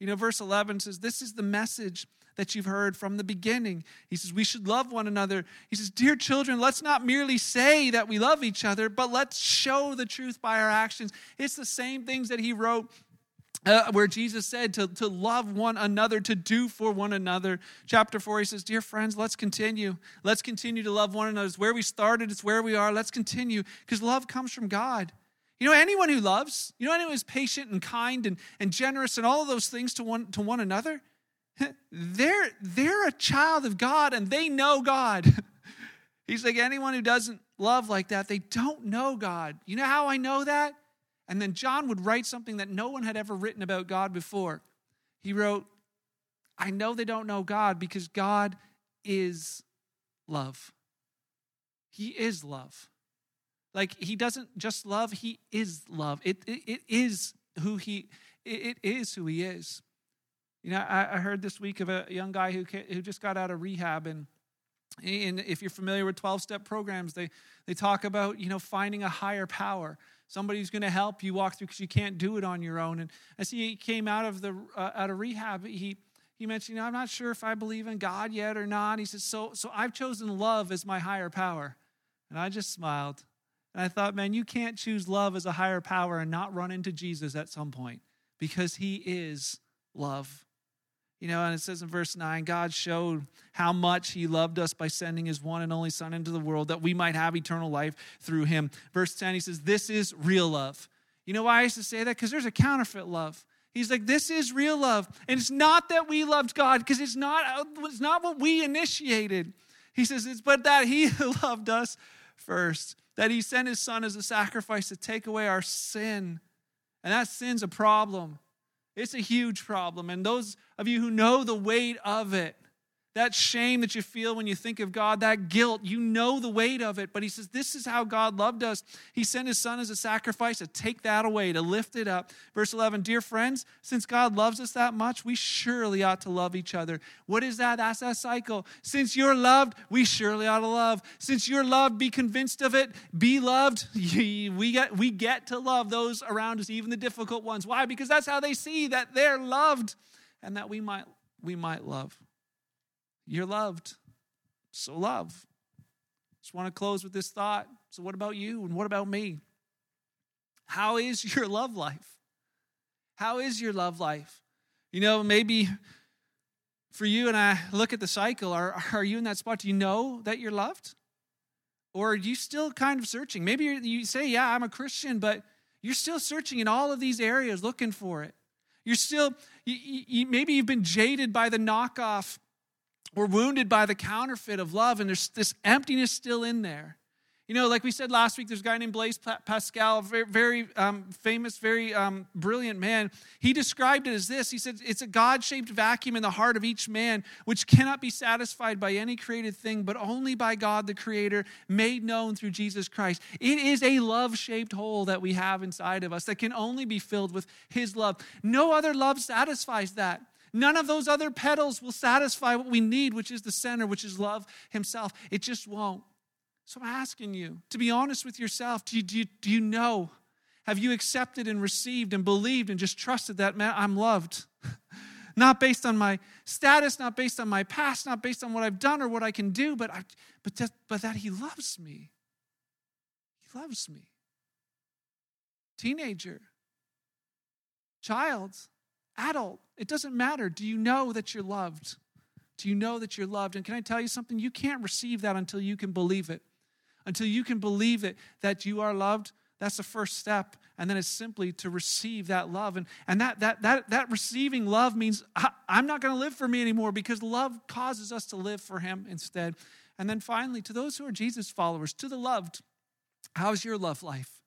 You 0.00 0.06
know, 0.06 0.16
verse 0.16 0.40
11 0.40 0.80
says, 0.80 1.00
This 1.00 1.20
is 1.20 1.34
the 1.34 1.42
message 1.42 2.06
that 2.36 2.54
you've 2.54 2.66
heard 2.66 2.96
from 2.96 3.16
the 3.16 3.24
beginning. 3.24 3.84
He 4.08 4.16
says, 4.16 4.32
We 4.32 4.44
should 4.44 4.66
love 4.66 4.92
one 4.92 5.06
another. 5.06 5.44
He 5.70 5.76
says, 5.76 5.90
Dear 5.90 6.16
children, 6.16 6.60
let's 6.60 6.82
not 6.82 7.04
merely 7.04 7.38
say 7.38 7.90
that 7.90 8.08
we 8.08 8.18
love 8.18 8.42
each 8.42 8.64
other, 8.64 8.88
but 8.88 9.12
let's 9.12 9.38
show 9.38 9.94
the 9.94 10.06
truth 10.06 10.40
by 10.40 10.60
our 10.60 10.70
actions. 10.70 11.12
It's 11.38 11.56
the 11.56 11.64
same 11.64 12.04
things 12.04 12.28
that 12.28 12.40
he 12.40 12.52
wrote 12.52 12.90
uh, 13.66 13.90
where 13.92 14.06
Jesus 14.06 14.46
said 14.46 14.74
to, 14.74 14.88
to 14.88 15.08
love 15.08 15.56
one 15.56 15.76
another, 15.76 16.20
to 16.20 16.34
do 16.34 16.68
for 16.68 16.92
one 16.92 17.12
another. 17.12 17.60
Chapter 17.86 18.20
4, 18.20 18.40
he 18.40 18.44
says, 18.44 18.64
Dear 18.64 18.80
friends, 18.80 19.16
let's 19.16 19.36
continue. 19.36 19.96
Let's 20.22 20.42
continue 20.42 20.82
to 20.82 20.90
love 20.90 21.14
one 21.14 21.28
another. 21.28 21.46
It's 21.46 21.58
where 21.58 21.74
we 21.74 21.82
started, 21.82 22.30
it's 22.30 22.44
where 22.44 22.62
we 22.62 22.74
are. 22.74 22.92
Let's 22.92 23.10
continue 23.10 23.62
because 23.86 24.02
love 24.02 24.26
comes 24.26 24.52
from 24.52 24.68
God. 24.68 25.12
You 25.60 25.68
know, 25.68 25.74
anyone 25.74 26.08
who 26.08 26.20
loves, 26.20 26.72
you 26.78 26.86
know, 26.86 26.92
anyone 26.92 27.12
who's 27.12 27.22
patient 27.22 27.70
and 27.70 27.80
kind 27.80 28.26
and, 28.26 28.36
and 28.60 28.70
generous 28.70 29.16
and 29.16 29.26
all 29.26 29.42
of 29.42 29.48
those 29.48 29.68
things 29.68 29.94
to 29.94 30.04
one, 30.04 30.26
to 30.32 30.40
one 30.40 30.60
another, 30.60 31.00
they're, 31.92 32.50
they're 32.60 33.08
a 33.08 33.12
child 33.12 33.64
of 33.64 33.78
God 33.78 34.14
and 34.14 34.28
they 34.28 34.48
know 34.48 34.82
God. 34.82 35.26
He's 36.26 36.44
like, 36.44 36.56
anyone 36.56 36.94
who 36.94 37.02
doesn't 37.02 37.40
love 37.58 37.88
like 37.88 38.08
that, 38.08 38.28
they 38.28 38.38
don't 38.38 38.86
know 38.86 39.16
God. 39.16 39.58
You 39.66 39.76
know 39.76 39.84
how 39.84 40.08
I 40.08 40.16
know 40.16 40.44
that? 40.44 40.74
And 41.28 41.40
then 41.40 41.54
John 41.54 41.88
would 41.88 42.04
write 42.04 42.26
something 42.26 42.58
that 42.58 42.68
no 42.68 42.88
one 42.88 43.02
had 43.02 43.16
ever 43.16 43.34
written 43.34 43.62
about 43.62 43.86
God 43.86 44.12
before. 44.12 44.62
He 45.22 45.32
wrote, 45.32 45.64
I 46.58 46.70
know 46.70 46.94
they 46.94 47.04
don't 47.04 47.26
know 47.26 47.42
God 47.42 47.78
because 47.78 48.08
God 48.08 48.56
is 49.04 49.62
love. 50.28 50.72
He 51.90 52.08
is 52.08 52.44
love. 52.44 52.88
Like 53.72 53.96
he 53.98 54.16
doesn't 54.16 54.56
just 54.56 54.86
love, 54.86 55.12
he 55.12 55.40
is 55.50 55.82
love. 55.88 56.20
It, 56.24 56.38
it, 56.46 56.60
it 56.66 56.80
is 56.88 57.34
who 57.60 57.76
he 57.76 58.08
it 58.44 58.76
is 58.82 59.14
who 59.14 59.26
he 59.26 59.42
is. 59.42 59.82
You 60.64 60.70
know, 60.70 60.78
I, 60.78 61.16
I 61.16 61.18
heard 61.18 61.42
this 61.42 61.60
week 61.60 61.80
of 61.80 61.90
a 61.90 62.06
young 62.08 62.32
guy 62.32 62.50
who, 62.50 62.64
who 62.64 63.02
just 63.02 63.20
got 63.20 63.36
out 63.36 63.50
of 63.50 63.60
rehab 63.60 64.06
and 64.06 64.26
and 65.02 65.40
if 65.40 65.60
you're 65.60 65.70
familiar 65.70 66.04
with 66.04 66.14
12 66.14 66.42
step 66.42 66.64
programs, 66.64 67.14
they, 67.14 67.30
they 67.66 67.74
talk 67.74 68.04
about, 68.04 68.38
you 68.38 68.48
know, 68.48 68.60
finding 68.60 69.02
a 69.02 69.08
higher 69.08 69.44
power. 69.44 69.98
Somebody 70.28 70.60
who's 70.60 70.70
going 70.70 70.82
to 70.82 70.90
help 70.90 71.22
you 71.24 71.34
walk 71.34 71.58
through 71.58 71.66
because 71.66 71.80
you 71.80 71.88
can't 71.88 72.16
do 72.16 72.36
it 72.36 72.44
on 72.44 72.62
your 72.62 72.78
own. 72.78 73.00
And 73.00 73.10
as 73.36 73.50
he 73.50 73.74
came 73.74 74.06
out 74.06 74.24
of 74.24 74.40
the 74.40 74.56
uh, 74.76 74.90
out 74.94 75.10
of 75.10 75.18
rehab, 75.18 75.66
he 75.66 75.96
he 76.36 76.46
mentioned, 76.46 76.76
you 76.76 76.80
know, 76.80 76.86
I'm 76.86 76.92
not 76.92 77.08
sure 77.08 77.32
if 77.32 77.42
I 77.42 77.54
believe 77.54 77.88
in 77.88 77.98
God 77.98 78.32
yet 78.32 78.56
or 78.56 78.66
not. 78.68 79.00
He 79.00 79.04
says, 79.04 79.24
so 79.24 79.50
so 79.52 79.68
I've 79.74 79.92
chosen 79.92 80.38
love 80.38 80.70
as 80.70 80.86
my 80.86 81.00
higher 81.00 81.30
power. 81.30 81.76
And 82.30 82.38
I 82.38 82.48
just 82.48 82.72
smiled. 82.72 83.24
And 83.74 83.82
I 83.82 83.88
thought, 83.88 84.14
man, 84.14 84.32
you 84.32 84.44
can't 84.44 84.78
choose 84.78 85.08
love 85.08 85.34
as 85.34 85.44
a 85.44 85.52
higher 85.52 85.80
power 85.80 86.20
and 86.20 86.30
not 86.30 86.54
run 86.54 86.70
into 86.70 86.92
Jesus 86.92 87.34
at 87.34 87.48
some 87.48 87.72
point 87.72 88.00
because 88.38 88.76
he 88.76 88.96
is 89.04 89.58
love. 89.94 90.43
You 91.20 91.28
know, 91.28 91.44
and 91.44 91.54
it 91.54 91.60
says 91.60 91.80
in 91.80 91.88
verse 91.88 92.16
9 92.16 92.44
God 92.44 92.72
showed 92.72 93.26
how 93.52 93.72
much 93.72 94.12
He 94.12 94.26
loved 94.26 94.58
us 94.58 94.74
by 94.74 94.88
sending 94.88 95.26
His 95.26 95.42
one 95.42 95.62
and 95.62 95.72
only 95.72 95.90
Son 95.90 96.12
into 96.12 96.30
the 96.30 96.40
world 96.40 96.68
that 96.68 96.82
we 96.82 96.94
might 96.94 97.14
have 97.14 97.36
eternal 97.36 97.70
life 97.70 97.94
through 98.20 98.44
Him. 98.44 98.70
Verse 98.92 99.14
10, 99.14 99.34
He 99.34 99.40
says, 99.40 99.60
This 99.60 99.88
is 99.90 100.14
real 100.14 100.48
love. 100.48 100.88
You 101.26 101.32
know 101.32 101.44
why 101.44 101.60
I 101.60 101.62
used 101.62 101.76
to 101.76 101.82
say 101.82 102.04
that? 102.04 102.16
Because 102.16 102.30
there's 102.30 102.44
a 102.44 102.50
counterfeit 102.50 103.06
love. 103.06 103.44
He's 103.74 103.90
like, 103.90 104.06
this 104.06 104.30
is 104.30 104.52
real 104.52 104.78
love. 104.78 105.08
And 105.26 105.40
it's 105.40 105.50
not 105.50 105.88
that 105.88 106.08
we 106.08 106.24
loved 106.24 106.54
God, 106.54 106.80
because 106.80 107.00
it's 107.00 107.16
not, 107.16 107.66
it's 107.80 108.00
not 108.00 108.22
what 108.22 108.38
we 108.38 108.64
initiated. 108.64 109.52
He 109.92 110.04
says, 110.04 110.26
it's 110.26 110.40
but 110.40 110.64
that 110.64 110.86
He 110.86 111.08
loved 111.42 111.68
us 111.68 111.96
first, 112.36 112.96
that 113.16 113.30
He 113.30 113.42
sent 113.42 113.66
His 113.66 113.80
Son 113.80 114.04
as 114.04 114.14
a 114.14 114.22
sacrifice 114.22 114.88
to 114.90 114.96
take 114.96 115.26
away 115.26 115.48
our 115.48 115.62
sin. 115.62 116.40
And 117.02 117.12
that 117.12 117.28
sin's 117.28 117.62
a 117.62 117.68
problem. 117.68 118.38
It's 118.96 119.14
a 119.14 119.20
huge 119.20 119.64
problem. 119.64 120.10
And 120.10 120.24
those 120.24 120.56
of 120.78 120.88
you 120.88 121.00
who 121.00 121.10
know 121.10 121.44
the 121.44 121.54
weight 121.54 121.98
of 122.04 122.34
it, 122.34 122.56
that 123.14 123.32
shame 123.32 123.80
that 123.80 123.94
you 123.94 124.02
feel 124.02 124.34
when 124.34 124.48
you 124.48 124.56
think 124.56 124.80
of 124.80 124.90
God, 124.90 125.20
that 125.20 125.48
guilt, 125.48 125.82
you 125.84 126.00
know 126.00 126.40
the 126.40 126.48
weight 126.48 126.82
of 126.82 126.98
it. 126.98 127.12
But 127.12 127.22
he 127.22 127.28
says, 127.28 127.48
This 127.48 127.76
is 127.76 127.86
how 127.86 128.02
God 128.02 128.36
loved 128.36 128.64
us. 128.64 128.82
He 129.12 129.22
sent 129.22 129.46
his 129.46 129.58
son 129.58 129.78
as 129.78 129.88
a 129.88 129.96
sacrifice 129.96 130.58
to 130.58 130.66
take 130.66 131.02
that 131.02 131.24
away, 131.24 131.52
to 131.52 131.62
lift 131.62 131.94
it 131.94 132.08
up. 132.08 132.32
Verse 132.54 132.72
11 132.72 133.02
Dear 133.02 133.20
friends, 133.20 133.66
since 133.82 134.04
God 134.04 134.34
loves 134.36 134.58
us 134.58 134.72
that 134.72 134.94
much, 134.94 135.24
we 135.24 135.36
surely 135.36 136.02
ought 136.02 136.20
to 136.22 136.30
love 136.30 136.56
each 136.56 136.74
other. 136.74 137.00
What 137.26 137.44
is 137.44 137.56
that? 137.58 137.76
That's 137.76 138.00
that 138.00 138.16
cycle. 138.16 138.66
Since 138.82 139.16
you're 139.16 139.34
loved, 139.34 139.74
we 139.88 140.04
surely 140.04 140.48
ought 140.48 140.60
to 140.60 140.66
love. 140.66 141.00
Since 141.20 141.48
you're 141.48 141.64
loved, 141.64 141.98
be 141.98 142.10
convinced 142.10 142.62
of 142.62 142.74
it. 142.74 142.90
Be 143.16 143.40
loved. 143.40 143.86
We 144.24 144.72
get, 144.72 144.96
we 144.96 145.10
get 145.10 145.48
to 145.48 145.58
love 145.58 145.90
those 145.90 146.22
around 146.22 146.60
us, 146.60 146.70
even 146.70 146.90
the 146.90 146.96
difficult 146.96 147.44
ones. 147.44 147.66
Why? 147.66 147.86
Because 147.86 148.08
that's 148.08 148.26
how 148.26 148.40
they 148.40 148.54
see 148.54 148.88
that 148.88 149.14
they're 149.14 149.38
loved 149.38 149.94
and 150.42 150.56
that 150.56 150.68
we 150.68 150.80
might, 150.80 151.04
we 151.42 151.56
might 151.56 151.84
love. 151.84 152.16
You're 153.26 153.46
loved. 153.46 153.94
So 154.70 154.98
love. 154.98 155.46
Just 156.42 156.54
want 156.54 156.66
to 156.66 156.72
close 156.72 157.04
with 157.04 157.12
this 157.12 157.30
thought. 157.30 157.66
So, 157.90 158.02
what 158.02 158.14
about 158.14 158.36
you 158.36 158.64
and 158.64 158.74
what 158.74 158.86
about 158.86 159.08
me? 159.08 159.38
How 160.66 160.96
is 160.96 161.34
your 161.34 161.46
love 161.46 161.76
life? 161.76 162.18
How 163.14 163.38
is 163.38 163.60
your 163.60 163.72
love 163.72 164.00
life? 164.00 164.42
You 164.92 165.00
know, 165.00 165.22
maybe 165.22 165.68
for 166.92 167.06
you 167.06 167.28
and 167.28 167.36
I 167.36 167.58
look 167.72 167.92
at 167.92 168.00
the 168.00 168.06
cycle, 168.06 168.52
are, 168.52 168.74
are 168.92 169.04
you 169.04 169.18
in 169.18 169.24
that 169.24 169.38
spot? 169.38 169.60
Do 169.60 169.68
you 169.68 169.74
know 169.74 170.20
that 170.24 170.38
you're 170.38 170.52
loved? 170.52 170.94
Or 171.92 172.12
are 172.12 172.16
you 172.16 172.34
still 172.34 172.72
kind 172.72 173.00
of 173.00 173.06
searching? 173.06 173.44
Maybe 173.44 173.64
you 173.64 174.04
say, 174.04 174.28
Yeah, 174.28 174.48
I'm 174.48 174.62
a 174.62 174.68
Christian, 174.68 175.18
but 175.18 175.42
you're 175.82 175.94
still 175.94 176.18
searching 176.18 176.58
in 176.58 176.68
all 176.68 176.92
of 176.92 177.00
these 177.00 177.20
areas 177.20 177.62
looking 177.62 177.92
for 177.92 178.22
it. 178.22 178.34
You're 178.84 178.96
still, 178.96 179.32
you, 179.64 180.02
you, 180.06 180.26
maybe 180.26 180.54
you've 180.54 180.66
been 180.66 180.84
jaded 180.84 181.32
by 181.32 181.48
the 181.48 181.58
knockoff 181.58 182.38
we're 183.14 183.26
wounded 183.26 183.68
by 183.68 183.86
the 183.86 183.94
counterfeit 183.94 184.60
of 184.60 184.74
love, 184.74 185.00
and 185.00 185.08
there's 185.08 185.28
this 185.28 185.54
emptiness 185.64 186.10
still 186.10 186.44
in 186.44 186.62
there. 186.62 186.98
You 187.46 187.54
know, 187.54 187.68
like 187.68 187.84
we 187.84 187.90
said 187.90 188.10
last 188.10 188.38
week, 188.38 188.48
there's 188.48 188.60
a 188.60 188.64
guy 188.64 188.78
named 188.78 188.94
Blaise 188.94 189.18
Pascal, 189.44 190.00
very, 190.00 190.24
very 190.24 190.66
um, 190.76 191.04
famous, 191.10 191.58
very 191.58 191.92
um, 191.92 192.26
brilliant 192.34 192.80
man. 192.80 193.10
He 193.38 193.52
described 193.52 194.06
it 194.06 194.14
as 194.14 194.28
this 194.28 194.50
He 194.50 194.56
said, 194.56 194.80
It's 194.82 195.02
a 195.02 195.06
God 195.06 195.44
shaped 195.44 195.68
vacuum 195.68 196.16
in 196.16 196.22
the 196.22 196.30
heart 196.30 196.56
of 196.56 196.64
each 196.64 196.88
man, 196.88 197.22
which 197.44 197.66
cannot 197.66 198.00
be 198.00 198.08
satisfied 198.08 198.80
by 198.80 198.92
any 198.92 199.14
created 199.14 199.54
thing, 199.54 199.82
but 199.82 199.94
only 199.98 200.34
by 200.34 200.54
God 200.54 200.86
the 200.86 200.94
Creator, 200.94 201.44
made 201.68 202.02
known 202.02 202.34
through 202.34 202.50
Jesus 202.50 202.88
Christ. 202.88 203.20
It 203.40 203.58
is 203.58 203.82
a 203.82 204.00
love 204.00 204.38
shaped 204.38 204.72
hole 204.72 205.04
that 205.04 205.20
we 205.20 205.34
have 205.34 205.62
inside 205.62 206.02
of 206.02 206.14
us 206.14 206.24
that 206.24 206.36
can 206.36 206.52
only 206.54 206.86
be 206.86 206.98
filled 206.98 207.34
with 207.34 207.46
His 207.68 207.94
love. 207.94 208.16
No 208.42 208.72
other 208.72 208.94
love 208.94 209.20
satisfies 209.20 209.92
that. 209.92 210.22
None 210.56 210.76
of 210.76 210.86
those 210.86 211.08
other 211.08 211.32
petals 211.32 211.82
will 211.82 211.90
satisfy 211.90 212.54
what 212.54 212.66
we 212.66 212.80
need, 212.80 213.12
which 213.12 213.32
is 213.32 213.42
the 213.42 213.50
center, 213.50 213.86
which 213.86 214.04
is 214.04 214.20
love 214.20 214.46
Himself. 214.70 215.12
It 215.32 215.42
just 215.42 215.66
won't. 215.66 216.04
So 216.64 216.80
I'm 216.80 216.86
asking 216.86 217.34
you 217.34 217.58
to 217.70 217.76
be 217.76 217.90
honest 217.90 218.24
with 218.24 218.38
yourself. 218.38 218.84
Do 218.84 218.96
you, 218.96 219.02
do 219.02 219.18
you, 219.18 219.24
do 219.40 219.50
you 219.50 219.60
know? 219.60 220.10
Have 220.62 220.78
you 220.78 220.92
accepted 220.92 221.48
and 221.48 221.60
received 221.60 222.14
and 222.14 222.24
believed 222.24 222.70
and 222.70 222.78
just 222.78 222.96
trusted 222.96 223.38
that, 223.38 223.56
man, 223.56 223.74
I'm 223.76 223.96
loved? 223.96 224.46
not 225.36 225.58
based 225.58 225.84
on 225.84 225.98
my 225.98 226.20
status, 226.44 227.00
not 227.00 227.16
based 227.16 227.40
on 227.40 227.48
my 227.48 227.64
past, 227.64 228.06
not 228.06 228.22
based 228.22 228.44
on 228.44 228.52
what 228.52 228.62
I've 228.62 228.78
done 228.78 229.02
or 229.02 229.08
what 229.08 229.24
I 229.24 229.32
can 229.32 229.50
do, 229.50 229.74
but, 229.74 229.90
I, 229.90 230.04
but, 230.44 230.54
that, 230.56 230.70
but 230.88 231.02
that 231.02 231.16
He 231.16 231.30
loves 231.30 231.80
me. 231.80 232.12
He 233.42 233.58
loves 233.58 233.88
me. 233.88 234.06
Teenager, 235.76 236.40
child, 238.00 238.56
adult, 239.16 239.60
it 239.76 239.88
doesn't 239.88 240.14
matter. 240.14 240.48
Do 240.48 240.66
you 240.66 240.76
know 240.76 241.12
that 241.12 241.34
you're 241.34 241.42
loved? 241.42 241.96
Do 242.56 242.68
you 242.68 242.74
know 242.74 242.98
that 242.98 243.18
you're 243.18 243.26
loved? 243.26 243.56
And 243.56 243.64
can 243.64 243.74
I 243.74 243.80
tell 243.80 244.00
you 244.00 244.08
something? 244.08 244.38
You 244.38 244.50
can't 244.50 244.82
receive 244.82 245.22
that 245.22 245.36
until 245.36 245.60
you 245.60 245.76
can 245.76 245.92
believe 245.92 246.30
it. 246.30 246.42
Until 247.06 247.26
you 247.26 247.44
can 247.44 247.58
believe 247.58 248.04
it, 248.04 248.16
that 248.40 248.64
you 248.64 248.80
are 248.80 248.94
loved, 248.94 249.32
that's 249.60 249.76
the 249.76 249.82
first 249.82 250.18
step. 250.18 250.56
And 250.78 250.88
then 250.88 250.96
it's 250.96 251.08
simply 251.08 251.52
to 251.52 251.70
receive 251.70 252.28
that 252.28 252.50
love. 252.50 252.76
And, 252.76 252.86
and 253.06 253.20
that, 253.20 253.40
that, 253.40 253.62
that, 253.62 253.90
that 253.90 254.10
receiving 254.10 254.66
love 254.66 254.96
means 254.96 255.22
I, 255.36 255.50
I'm 255.68 255.86
not 255.86 256.00
going 256.00 256.14
to 256.14 256.18
live 256.18 256.34
for 256.34 256.48
me 256.48 256.62
anymore 256.62 256.92
because 256.92 257.22
love 257.22 257.52
causes 257.68 258.12
us 258.12 258.26
to 258.26 258.36
live 258.36 258.60
for 258.60 258.80
Him 258.80 259.06
instead. 259.08 259.54
And 259.98 260.08
then 260.08 260.20
finally, 260.20 260.62
to 260.62 260.72
those 260.72 260.96
who 260.96 261.06
are 261.06 261.12
Jesus 261.12 261.50
followers, 261.50 261.92
to 261.94 262.08
the 262.08 262.16
loved, 262.16 262.62
how's 263.36 263.64
your 263.64 263.78
love 263.78 264.02
life? 264.02 264.40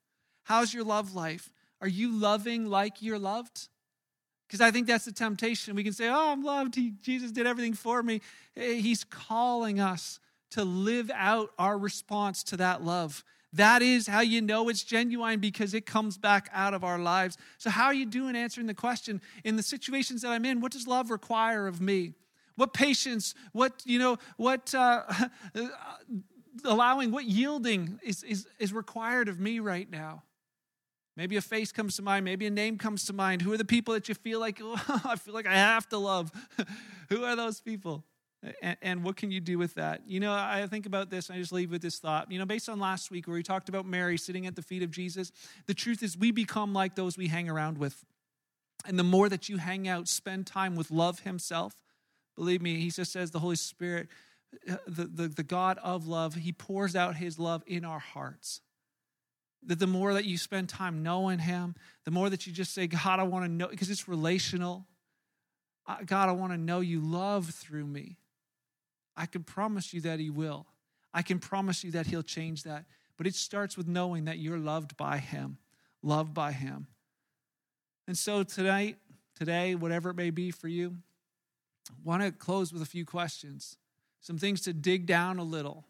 How's 0.44 0.74
your 0.74 0.84
love 0.84 1.14
life? 1.14 1.52
Are 1.80 1.88
you 1.88 2.12
loving 2.12 2.66
like 2.66 3.00
you're 3.00 3.18
loved? 3.18 3.68
Because 4.48 4.62
I 4.62 4.70
think 4.70 4.86
that's 4.86 5.04
the 5.04 5.12
temptation. 5.12 5.76
We 5.76 5.84
can 5.84 5.92
say, 5.92 6.08
Oh, 6.08 6.32
I'm 6.32 6.42
loved. 6.42 6.74
He, 6.74 6.94
Jesus 7.02 7.30
did 7.30 7.46
everything 7.46 7.74
for 7.74 8.02
me. 8.02 8.22
He's 8.54 9.04
calling 9.04 9.78
us 9.78 10.18
to 10.52 10.64
live 10.64 11.10
out 11.14 11.50
our 11.58 11.76
response 11.78 12.42
to 12.44 12.56
that 12.56 12.82
love. 12.82 13.22
That 13.52 13.82
is 13.82 14.06
how 14.06 14.20
you 14.20 14.42
know 14.42 14.68
it's 14.68 14.82
genuine 14.82 15.40
because 15.40 15.72
it 15.72 15.86
comes 15.86 16.18
back 16.18 16.50
out 16.52 16.74
of 16.74 16.84
our 16.84 16.98
lives. 16.98 17.38
So, 17.56 17.70
how 17.70 17.86
are 17.86 17.94
you 17.94 18.06
doing 18.06 18.36
answering 18.36 18.66
the 18.66 18.74
question 18.74 19.20
in 19.44 19.56
the 19.56 19.62
situations 19.62 20.22
that 20.22 20.28
I'm 20.28 20.44
in? 20.44 20.60
What 20.60 20.72
does 20.72 20.86
love 20.86 21.10
require 21.10 21.66
of 21.66 21.80
me? 21.80 22.14
What 22.56 22.74
patience? 22.74 23.34
What, 23.52 23.82
you 23.84 23.98
know, 23.98 24.18
what 24.36 24.74
uh, 24.74 25.04
allowing, 26.64 27.10
what 27.10 27.24
yielding 27.24 28.00
is, 28.02 28.22
is, 28.22 28.46
is 28.58 28.72
required 28.72 29.28
of 29.28 29.40
me 29.40 29.60
right 29.60 29.90
now? 29.90 30.24
Maybe 31.18 31.36
a 31.36 31.40
face 31.40 31.72
comes 31.72 31.96
to 31.96 32.02
mind. 32.02 32.24
Maybe 32.24 32.46
a 32.46 32.50
name 32.50 32.78
comes 32.78 33.04
to 33.06 33.12
mind. 33.12 33.42
Who 33.42 33.52
are 33.52 33.56
the 33.56 33.64
people 33.64 33.92
that 33.94 34.08
you 34.08 34.14
feel 34.14 34.38
like, 34.38 34.60
oh, 34.62 35.02
I 35.04 35.16
feel 35.16 35.34
like 35.34 35.48
I 35.48 35.54
have 35.54 35.88
to 35.88 35.98
love? 35.98 36.30
Who 37.08 37.24
are 37.24 37.34
those 37.34 37.60
people? 37.60 38.04
And, 38.62 38.76
and, 38.82 39.02
what 39.02 39.16
can 39.16 39.32
you 39.32 39.40
do 39.40 39.58
with 39.58 39.74
that? 39.74 40.02
You 40.06 40.20
know, 40.20 40.32
I 40.32 40.68
think 40.70 40.86
about 40.86 41.10
this, 41.10 41.28
and 41.28 41.36
I 41.36 41.40
just 41.40 41.50
leave 41.50 41.72
with 41.72 41.82
this 41.82 41.98
thought. 41.98 42.30
You 42.30 42.38
know, 42.38 42.46
based 42.46 42.68
on 42.68 42.78
last 42.78 43.10
week 43.10 43.26
where 43.26 43.34
we 43.34 43.42
talked 43.42 43.68
about 43.68 43.84
Mary 43.84 44.16
sitting 44.16 44.46
at 44.46 44.54
the 44.54 44.62
feet 44.62 44.84
of 44.84 44.92
Jesus, 44.92 45.32
the 45.66 45.74
truth 45.74 46.04
is 46.04 46.16
we 46.16 46.30
become 46.30 46.72
like 46.72 46.94
those 46.94 47.18
we 47.18 47.26
hang 47.26 47.50
around 47.50 47.78
with. 47.78 48.04
And 48.86 48.96
the 48.96 49.02
more 49.02 49.28
that 49.28 49.48
you 49.48 49.56
hang 49.56 49.88
out, 49.88 50.06
spend 50.06 50.46
time 50.46 50.76
with 50.76 50.92
love 50.92 51.20
himself, 51.20 51.74
believe 52.36 52.62
me, 52.62 52.76
he 52.76 52.92
just 52.92 53.10
says 53.10 53.32
the 53.32 53.40
Holy 53.40 53.56
Spirit, 53.56 54.06
uh, 54.70 54.76
the, 54.86 55.06
the, 55.06 55.26
the 55.26 55.42
God 55.42 55.78
of 55.82 56.06
love, 56.06 56.36
he 56.36 56.52
pours 56.52 56.94
out 56.94 57.16
his 57.16 57.40
love 57.40 57.64
in 57.66 57.84
our 57.84 57.98
hearts. 57.98 58.60
That 59.66 59.78
the 59.78 59.86
more 59.86 60.14
that 60.14 60.24
you 60.24 60.38
spend 60.38 60.68
time 60.68 61.02
knowing 61.02 61.40
Him, 61.40 61.74
the 62.04 62.10
more 62.10 62.30
that 62.30 62.46
you 62.46 62.52
just 62.52 62.72
say, 62.72 62.86
God, 62.86 63.18
I 63.18 63.24
want 63.24 63.44
to 63.44 63.50
know, 63.50 63.66
because 63.68 63.90
it's 63.90 64.08
relational. 64.08 64.86
God, 66.06 66.28
I 66.28 66.32
want 66.32 66.52
to 66.52 66.58
know 66.58 66.80
you 66.80 67.00
love 67.00 67.50
through 67.50 67.86
me. 67.86 68.18
I 69.16 69.26
can 69.26 69.42
promise 69.42 69.92
you 69.92 70.00
that 70.02 70.20
He 70.20 70.30
will. 70.30 70.66
I 71.12 71.22
can 71.22 71.38
promise 71.38 71.82
you 71.82 71.90
that 71.92 72.06
He'll 72.06 72.22
change 72.22 72.62
that. 72.62 72.84
But 73.16 73.26
it 73.26 73.34
starts 73.34 73.76
with 73.76 73.88
knowing 73.88 74.26
that 74.26 74.38
you're 74.38 74.58
loved 74.58 74.96
by 74.96 75.18
Him, 75.18 75.58
loved 76.02 76.32
by 76.32 76.52
Him. 76.52 76.86
And 78.06 78.16
so 78.16 78.44
tonight, 78.44 78.96
today, 79.34 79.74
whatever 79.74 80.10
it 80.10 80.16
may 80.16 80.30
be 80.30 80.52
for 80.52 80.68
you, 80.68 80.96
I 81.90 81.94
want 82.04 82.22
to 82.22 82.30
close 82.30 82.72
with 82.72 82.80
a 82.80 82.86
few 82.86 83.04
questions, 83.04 83.76
some 84.20 84.38
things 84.38 84.60
to 84.62 84.72
dig 84.72 85.06
down 85.06 85.38
a 85.38 85.42
little 85.42 85.84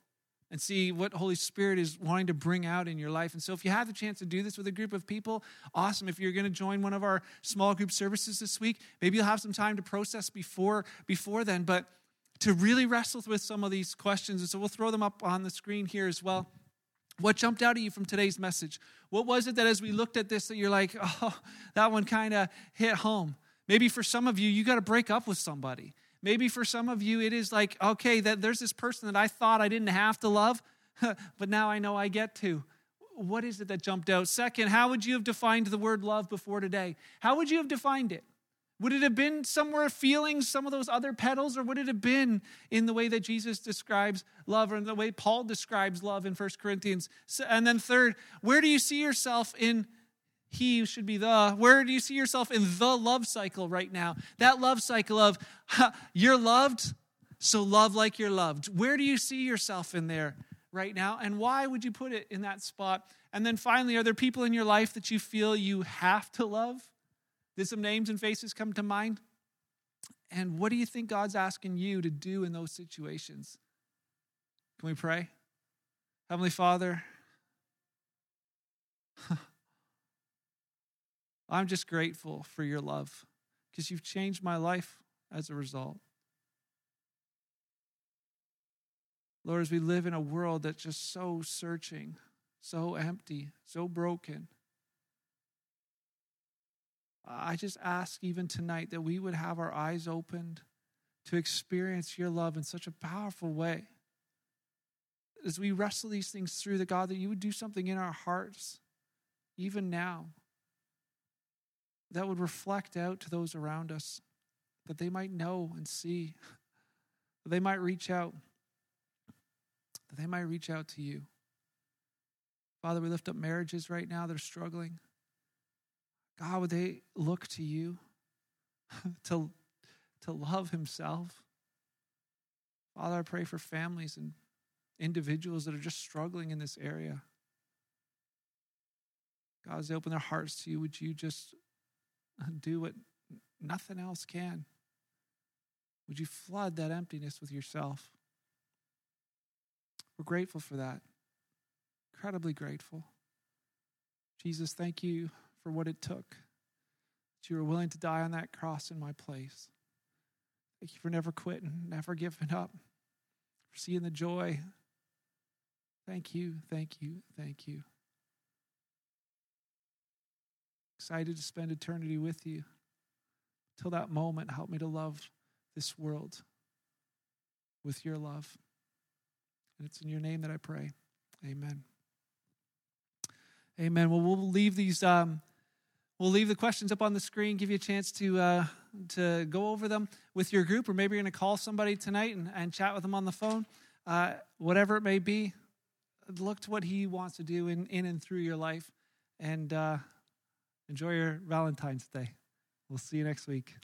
and 0.50 0.60
see 0.60 0.92
what 0.92 1.12
Holy 1.12 1.34
Spirit 1.34 1.78
is 1.78 1.98
wanting 2.00 2.26
to 2.28 2.34
bring 2.34 2.64
out 2.64 2.88
in 2.88 2.98
your 2.98 3.10
life. 3.10 3.34
And 3.34 3.42
so, 3.42 3.52
if 3.52 3.64
you 3.64 3.70
have 3.70 3.86
the 3.86 3.92
chance 3.92 4.18
to 4.20 4.26
do 4.26 4.42
this 4.42 4.56
with 4.56 4.66
a 4.66 4.72
group 4.72 4.92
of 4.92 5.06
people, 5.06 5.42
awesome. 5.74 6.08
If 6.08 6.18
you're 6.18 6.32
going 6.32 6.44
to 6.44 6.50
join 6.50 6.82
one 6.82 6.94
of 6.94 7.04
our 7.04 7.22
small 7.42 7.74
group 7.74 7.92
services 7.92 8.38
this 8.38 8.60
week, 8.60 8.80
maybe 9.02 9.16
you'll 9.16 9.26
have 9.26 9.40
some 9.40 9.52
time 9.52 9.76
to 9.76 9.82
process 9.82 10.30
before 10.30 10.84
before 11.06 11.44
then. 11.44 11.64
But 11.64 11.86
to 12.40 12.52
really 12.52 12.86
wrestle 12.86 13.22
with 13.26 13.40
some 13.40 13.64
of 13.64 13.70
these 13.70 13.94
questions, 13.94 14.40
and 14.40 14.48
so 14.48 14.58
we'll 14.58 14.68
throw 14.68 14.90
them 14.90 15.02
up 15.02 15.22
on 15.22 15.42
the 15.42 15.50
screen 15.50 15.86
here 15.86 16.06
as 16.06 16.22
well. 16.22 16.48
What 17.20 17.36
jumped 17.36 17.62
out 17.62 17.76
at 17.76 17.82
you 17.82 17.90
from 17.90 18.04
today's 18.04 18.38
message? 18.38 18.80
What 19.10 19.26
was 19.26 19.48
it 19.48 19.56
that 19.56 19.66
as 19.66 19.82
we 19.82 19.90
looked 19.90 20.16
at 20.16 20.28
this 20.28 20.48
that 20.48 20.56
you're 20.56 20.70
like, 20.70 20.94
oh, 21.22 21.36
that 21.74 21.90
one 21.90 22.04
kind 22.04 22.32
of 22.32 22.48
hit 22.74 22.94
home? 22.94 23.36
Maybe 23.66 23.88
for 23.88 24.02
some 24.02 24.26
of 24.26 24.38
you, 24.38 24.48
you 24.48 24.64
got 24.64 24.76
to 24.76 24.80
break 24.80 25.10
up 25.10 25.26
with 25.26 25.36
somebody. 25.36 25.94
Maybe 26.22 26.48
for 26.48 26.64
some 26.64 26.88
of 26.88 27.02
you, 27.02 27.20
it 27.20 27.32
is 27.32 27.52
like, 27.52 27.76
okay, 27.82 28.20
that 28.20 28.40
there's 28.40 28.58
this 28.58 28.72
person 28.72 29.06
that 29.06 29.16
I 29.16 29.28
thought 29.28 29.60
I 29.60 29.68
didn't 29.68 29.88
have 29.88 30.18
to 30.20 30.28
love, 30.28 30.62
but 31.38 31.48
now 31.48 31.70
I 31.70 31.78
know 31.78 31.96
I 31.96 32.08
get 32.08 32.34
to. 32.36 32.64
What 33.14 33.44
is 33.44 33.60
it 33.60 33.68
that 33.68 33.82
jumped 33.82 34.10
out? 34.10 34.28
Second, 34.28 34.68
how 34.68 34.88
would 34.88 35.04
you 35.04 35.14
have 35.14 35.24
defined 35.24 35.66
the 35.68 35.78
word 35.78 36.04
love 36.04 36.28
before 36.28 36.60
today? 36.60 36.96
How 37.20 37.36
would 37.36 37.50
you 37.50 37.58
have 37.58 37.68
defined 37.68 38.12
it? 38.12 38.24
Would 38.80 38.92
it 38.92 39.02
have 39.02 39.16
been 39.16 39.42
somewhere 39.42 39.88
feeling 39.88 40.40
some 40.40 40.64
of 40.64 40.70
those 40.70 40.88
other 40.88 41.12
petals, 41.12 41.58
or 41.58 41.64
would 41.64 41.78
it 41.78 41.88
have 41.88 42.00
been 42.00 42.42
in 42.70 42.86
the 42.86 42.94
way 42.94 43.08
that 43.08 43.20
Jesus 43.20 43.58
describes 43.58 44.24
love, 44.46 44.72
or 44.72 44.76
in 44.76 44.84
the 44.84 44.94
way 44.94 45.10
Paul 45.10 45.42
describes 45.42 46.02
love 46.02 46.26
in 46.26 46.34
1 46.34 46.50
Corinthians? 46.60 47.08
And 47.48 47.66
then, 47.66 47.80
third, 47.80 48.14
where 48.40 48.60
do 48.60 48.68
you 48.68 48.78
see 48.78 49.00
yourself 49.00 49.52
in 49.58 49.88
he 50.50 50.84
should 50.86 51.06
be 51.06 51.16
the. 51.16 51.54
Where 51.56 51.84
do 51.84 51.92
you 51.92 52.00
see 52.00 52.14
yourself 52.14 52.50
in 52.50 52.66
the 52.78 52.96
love 52.96 53.26
cycle 53.26 53.68
right 53.68 53.92
now? 53.92 54.16
That 54.38 54.60
love 54.60 54.80
cycle 54.80 55.18
of 55.18 55.38
you're 56.12 56.38
loved, 56.38 56.94
so 57.38 57.62
love 57.62 57.94
like 57.94 58.18
you're 58.18 58.30
loved. 58.30 58.66
Where 58.78 58.96
do 58.96 59.04
you 59.04 59.18
see 59.18 59.44
yourself 59.44 59.94
in 59.94 60.06
there 60.06 60.36
right 60.72 60.94
now? 60.94 61.18
And 61.22 61.38
why 61.38 61.66
would 61.66 61.84
you 61.84 61.92
put 61.92 62.12
it 62.12 62.26
in 62.30 62.42
that 62.42 62.62
spot? 62.62 63.04
And 63.32 63.44
then 63.44 63.56
finally, 63.56 63.96
are 63.96 64.02
there 64.02 64.14
people 64.14 64.44
in 64.44 64.52
your 64.54 64.64
life 64.64 64.94
that 64.94 65.10
you 65.10 65.18
feel 65.18 65.54
you 65.54 65.82
have 65.82 66.30
to 66.32 66.46
love? 66.46 66.80
Did 67.56 67.68
some 67.68 67.82
names 67.82 68.08
and 68.08 68.18
faces 68.18 68.54
come 68.54 68.72
to 68.74 68.82
mind? 68.82 69.20
And 70.30 70.58
what 70.58 70.70
do 70.70 70.76
you 70.76 70.86
think 70.86 71.08
God's 71.08 71.34
asking 71.34 71.78
you 71.78 72.02
to 72.02 72.10
do 72.10 72.44
in 72.44 72.52
those 72.52 72.72
situations? 72.72 73.58
Can 74.78 74.88
we 74.88 74.94
pray? 74.94 75.28
Heavenly 76.30 76.50
Father, 76.50 77.02
I'm 81.48 81.66
just 81.66 81.86
grateful 81.86 82.42
for 82.42 82.62
your 82.62 82.80
love 82.80 83.24
because 83.70 83.90
you've 83.90 84.02
changed 84.02 84.42
my 84.42 84.56
life 84.56 84.98
as 85.32 85.48
a 85.48 85.54
result. 85.54 85.98
Lord, 89.44 89.62
as 89.62 89.70
we 89.70 89.78
live 89.78 90.06
in 90.06 90.12
a 90.12 90.20
world 90.20 90.62
that's 90.62 90.82
just 90.82 91.10
so 91.10 91.40
searching, 91.42 92.16
so 92.60 92.96
empty, 92.96 93.48
so 93.64 93.88
broken, 93.88 94.48
I 97.26 97.56
just 97.56 97.76
ask 97.82 98.22
even 98.22 98.48
tonight 98.48 98.90
that 98.90 99.02
we 99.02 99.18
would 99.18 99.34
have 99.34 99.58
our 99.58 99.72
eyes 99.72 100.08
opened 100.08 100.62
to 101.26 101.36
experience 101.36 102.18
your 102.18 102.30
love 102.30 102.56
in 102.56 102.62
such 102.62 102.86
a 102.86 102.92
powerful 102.92 103.52
way. 103.52 103.84
As 105.46 105.58
we 105.58 105.70
wrestle 105.72 106.10
these 106.10 106.30
things 106.30 106.54
through, 106.54 106.78
the 106.78 106.86
God, 106.86 107.10
that 107.10 107.16
you 107.16 107.28
would 107.28 107.40
do 107.40 107.52
something 107.52 107.86
in 107.86 107.98
our 107.98 108.12
hearts, 108.12 108.80
even 109.56 109.90
now 109.90 110.26
that 112.10 112.26
would 112.26 112.40
reflect 112.40 112.96
out 112.96 113.20
to 113.20 113.30
those 113.30 113.54
around 113.54 113.92
us, 113.92 114.20
that 114.86 114.98
they 114.98 115.10
might 115.10 115.30
know 115.30 115.72
and 115.76 115.86
see, 115.86 116.34
that 117.44 117.50
they 117.50 117.60
might 117.60 117.80
reach 117.80 118.10
out, 118.10 118.34
that 120.08 120.16
they 120.16 120.26
might 120.26 120.40
reach 120.40 120.70
out 120.70 120.88
to 120.88 121.02
you. 121.02 121.22
Father, 122.80 123.00
we 123.00 123.08
lift 123.08 123.28
up 123.28 123.36
marriages 123.36 123.90
right 123.90 124.08
now 124.08 124.26
that 124.26 124.34
are 124.34 124.38
struggling. 124.38 124.98
God, 126.38 126.60
would 126.60 126.70
they 126.70 127.02
look 127.16 127.46
to 127.48 127.62
you 127.62 127.98
to, 129.24 129.50
to 130.22 130.32
love 130.32 130.70
Himself? 130.70 131.42
Father, 132.94 133.18
I 133.18 133.22
pray 133.22 133.44
for 133.44 133.58
families 133.58 134.16
and 134.16 134.32
individuals 134.98 135.64
that 135.64 135.74
are 135.74 135.78
just 135.78 135.98
struggling 135.98 136.50
in 136.50 136.58
this 136.58 136.78
area. 136.80 137.22
God, 139.66 139.80
as 139.80 139.88
they 139.88 139.94
open 139.94 140.10
their 140.10 140.18
hearts 140.18 140.62
to 140.64 140.70
you, 140.70 140.80
would 140.80 141.00
you 141.00 141.14
just 141.14 141.54
do 142.60 142.80
what 142.80 142.92
nothing 143.60 143.98
else 143.98 144.24
can. 144.24 144.64
Would 146.08 146.18
you 146.18 146.26
flood 146.26 146.76
that 146.76 146.90
emptiness 146.90 147.40
with 147.40 147.52
yourself? 147.52 148.08
We're 150.18 150.24
grateful 150.24 150.60
for 150.60 150.76
that. 150.76 151.00
Incredibly 152.14 152.52
grateful. 152.52 153.04
Jesus, 154.42 154.72
thank 154.72 155.02
you 155.02 155.30
for 155.62 155.70
what 155.70 155.86
it 155.86 156.00
took. 156.00 156.30
That 156.30 157.50
you 157.50 157.56
were 157.56 157.64
willing 157.64 157.90
to 157.90 157.98
die 157.98 158.22
on 158.22 158.32
that 158.32 158.52
cross 158.52 158.90
in 158.90 158.98
my 158.98 159.12
place. 159.12 159.68
Thank 160.80 160.94
you 160.94 161.00
for 161.00 161.10
never 161.10 161.32
quitting, 161.32 161.86
never 161.88 162.14
giving 162.14 162.52
up, 162.52 162.70
for 163.70 163.78
seeing 163.78 164.02
the 164.02 164.10
joy. 164.10 164.60
Thank 166.06 166.34
you, 166.34 166.54
thank 166.70 167.02
you, 167.02 167.16
thank 167.36 167.68
you. 167.68 167.82
Excited 171.10 171.36
to 171.38 171.42
spend 171.42 171.72
eternity 171.72 172.18
with 172.18 172.46
you. 172.46 172.64
Till 173.80 173.90
that 173.92 174.10
moment, 174.10 174.50
help 174.50 174.68
me 174.68 174.76
to 174.76 174.86
love 174.86 175.30
this 175.74 175.98
world 175.98 176.42
with 177.82 178.04
your 178.04 178.18
love. 178.18 178.58
And 179.78 179.88
it's 179.88 180.02
in 180.02 180.10
your 180.10 180.20
name 180.20 180.42
that 180.42 180.50
I 180.50 180.58
pray. 180.58 180.90
Amen. 181.46 181.82
Amen. 183.80 184.10
Well, 184.10 184.20
we'll 184.20 184.50
leave 184.50 184.76
these. 184.76 185.02
Um, 185.02 185.40
we'll 186.18 186.28
leave 186.28 186.48
the 186.48 186.54
questions 186.54 186.92
up 186.92 187.00
on 187.00 187.14
the 187.14 187.20
screen. 187.20 187.56
Give 187.56 187.70
you 187.70 187.76
a 187.76 187.78
chance 187.78 188.12
to 188.12 188.38
uh, 188.38 188.64
to 189.14 189.46
go 189.46 189.70
over 189.70 189.88
them 189.88 190.10
with 190.34 190.52
your 190.52 190.64
group, 190.64 190.90
or 190.90 190.92
maybe 190.92 191.16
you're 191.16 191.22
going 191.22 191.32
to 191.32 191.38
call 191.38 191.56
somebody 191.56 191.96
tonight 191.96 192.36
and, 192.36 192.50
and 192.54 192.70
chat 192.70 192.92
with 192.92 193.02
them 193.02 193.14
on 193.14 193.24
the 193.24 193.32
phone. 193.32 193.64
Uh, 194.06 194.34
whatever 194.58 194.98
it 194.98 195.02
may 195.02 195.20
be, 195.20 195.54
look 196.38 196.60
to 196.60 196.70
what 196.70 196.84
He 196.84 197.06
wants 197.06 197.38
to 197.38 197.42
do 197.42 197.68
in 197.68 197.86
in 197.86 198.04
and 198.04 198.22
through 198.22 198.40
your 198.40 198.56
life, 198.56 198.92
and. 199.40 199.72
Uh, 199.72 199.96
Enjoy 200.88 201.12
your 201.12 201.40
Valentine's 201.46 202.08
Day. 202.08 202.30
We'll 202.88 202.98
see 202.98 203.18
you 203.18 203.24
next 203.24 203.46
week. 203.46 203.74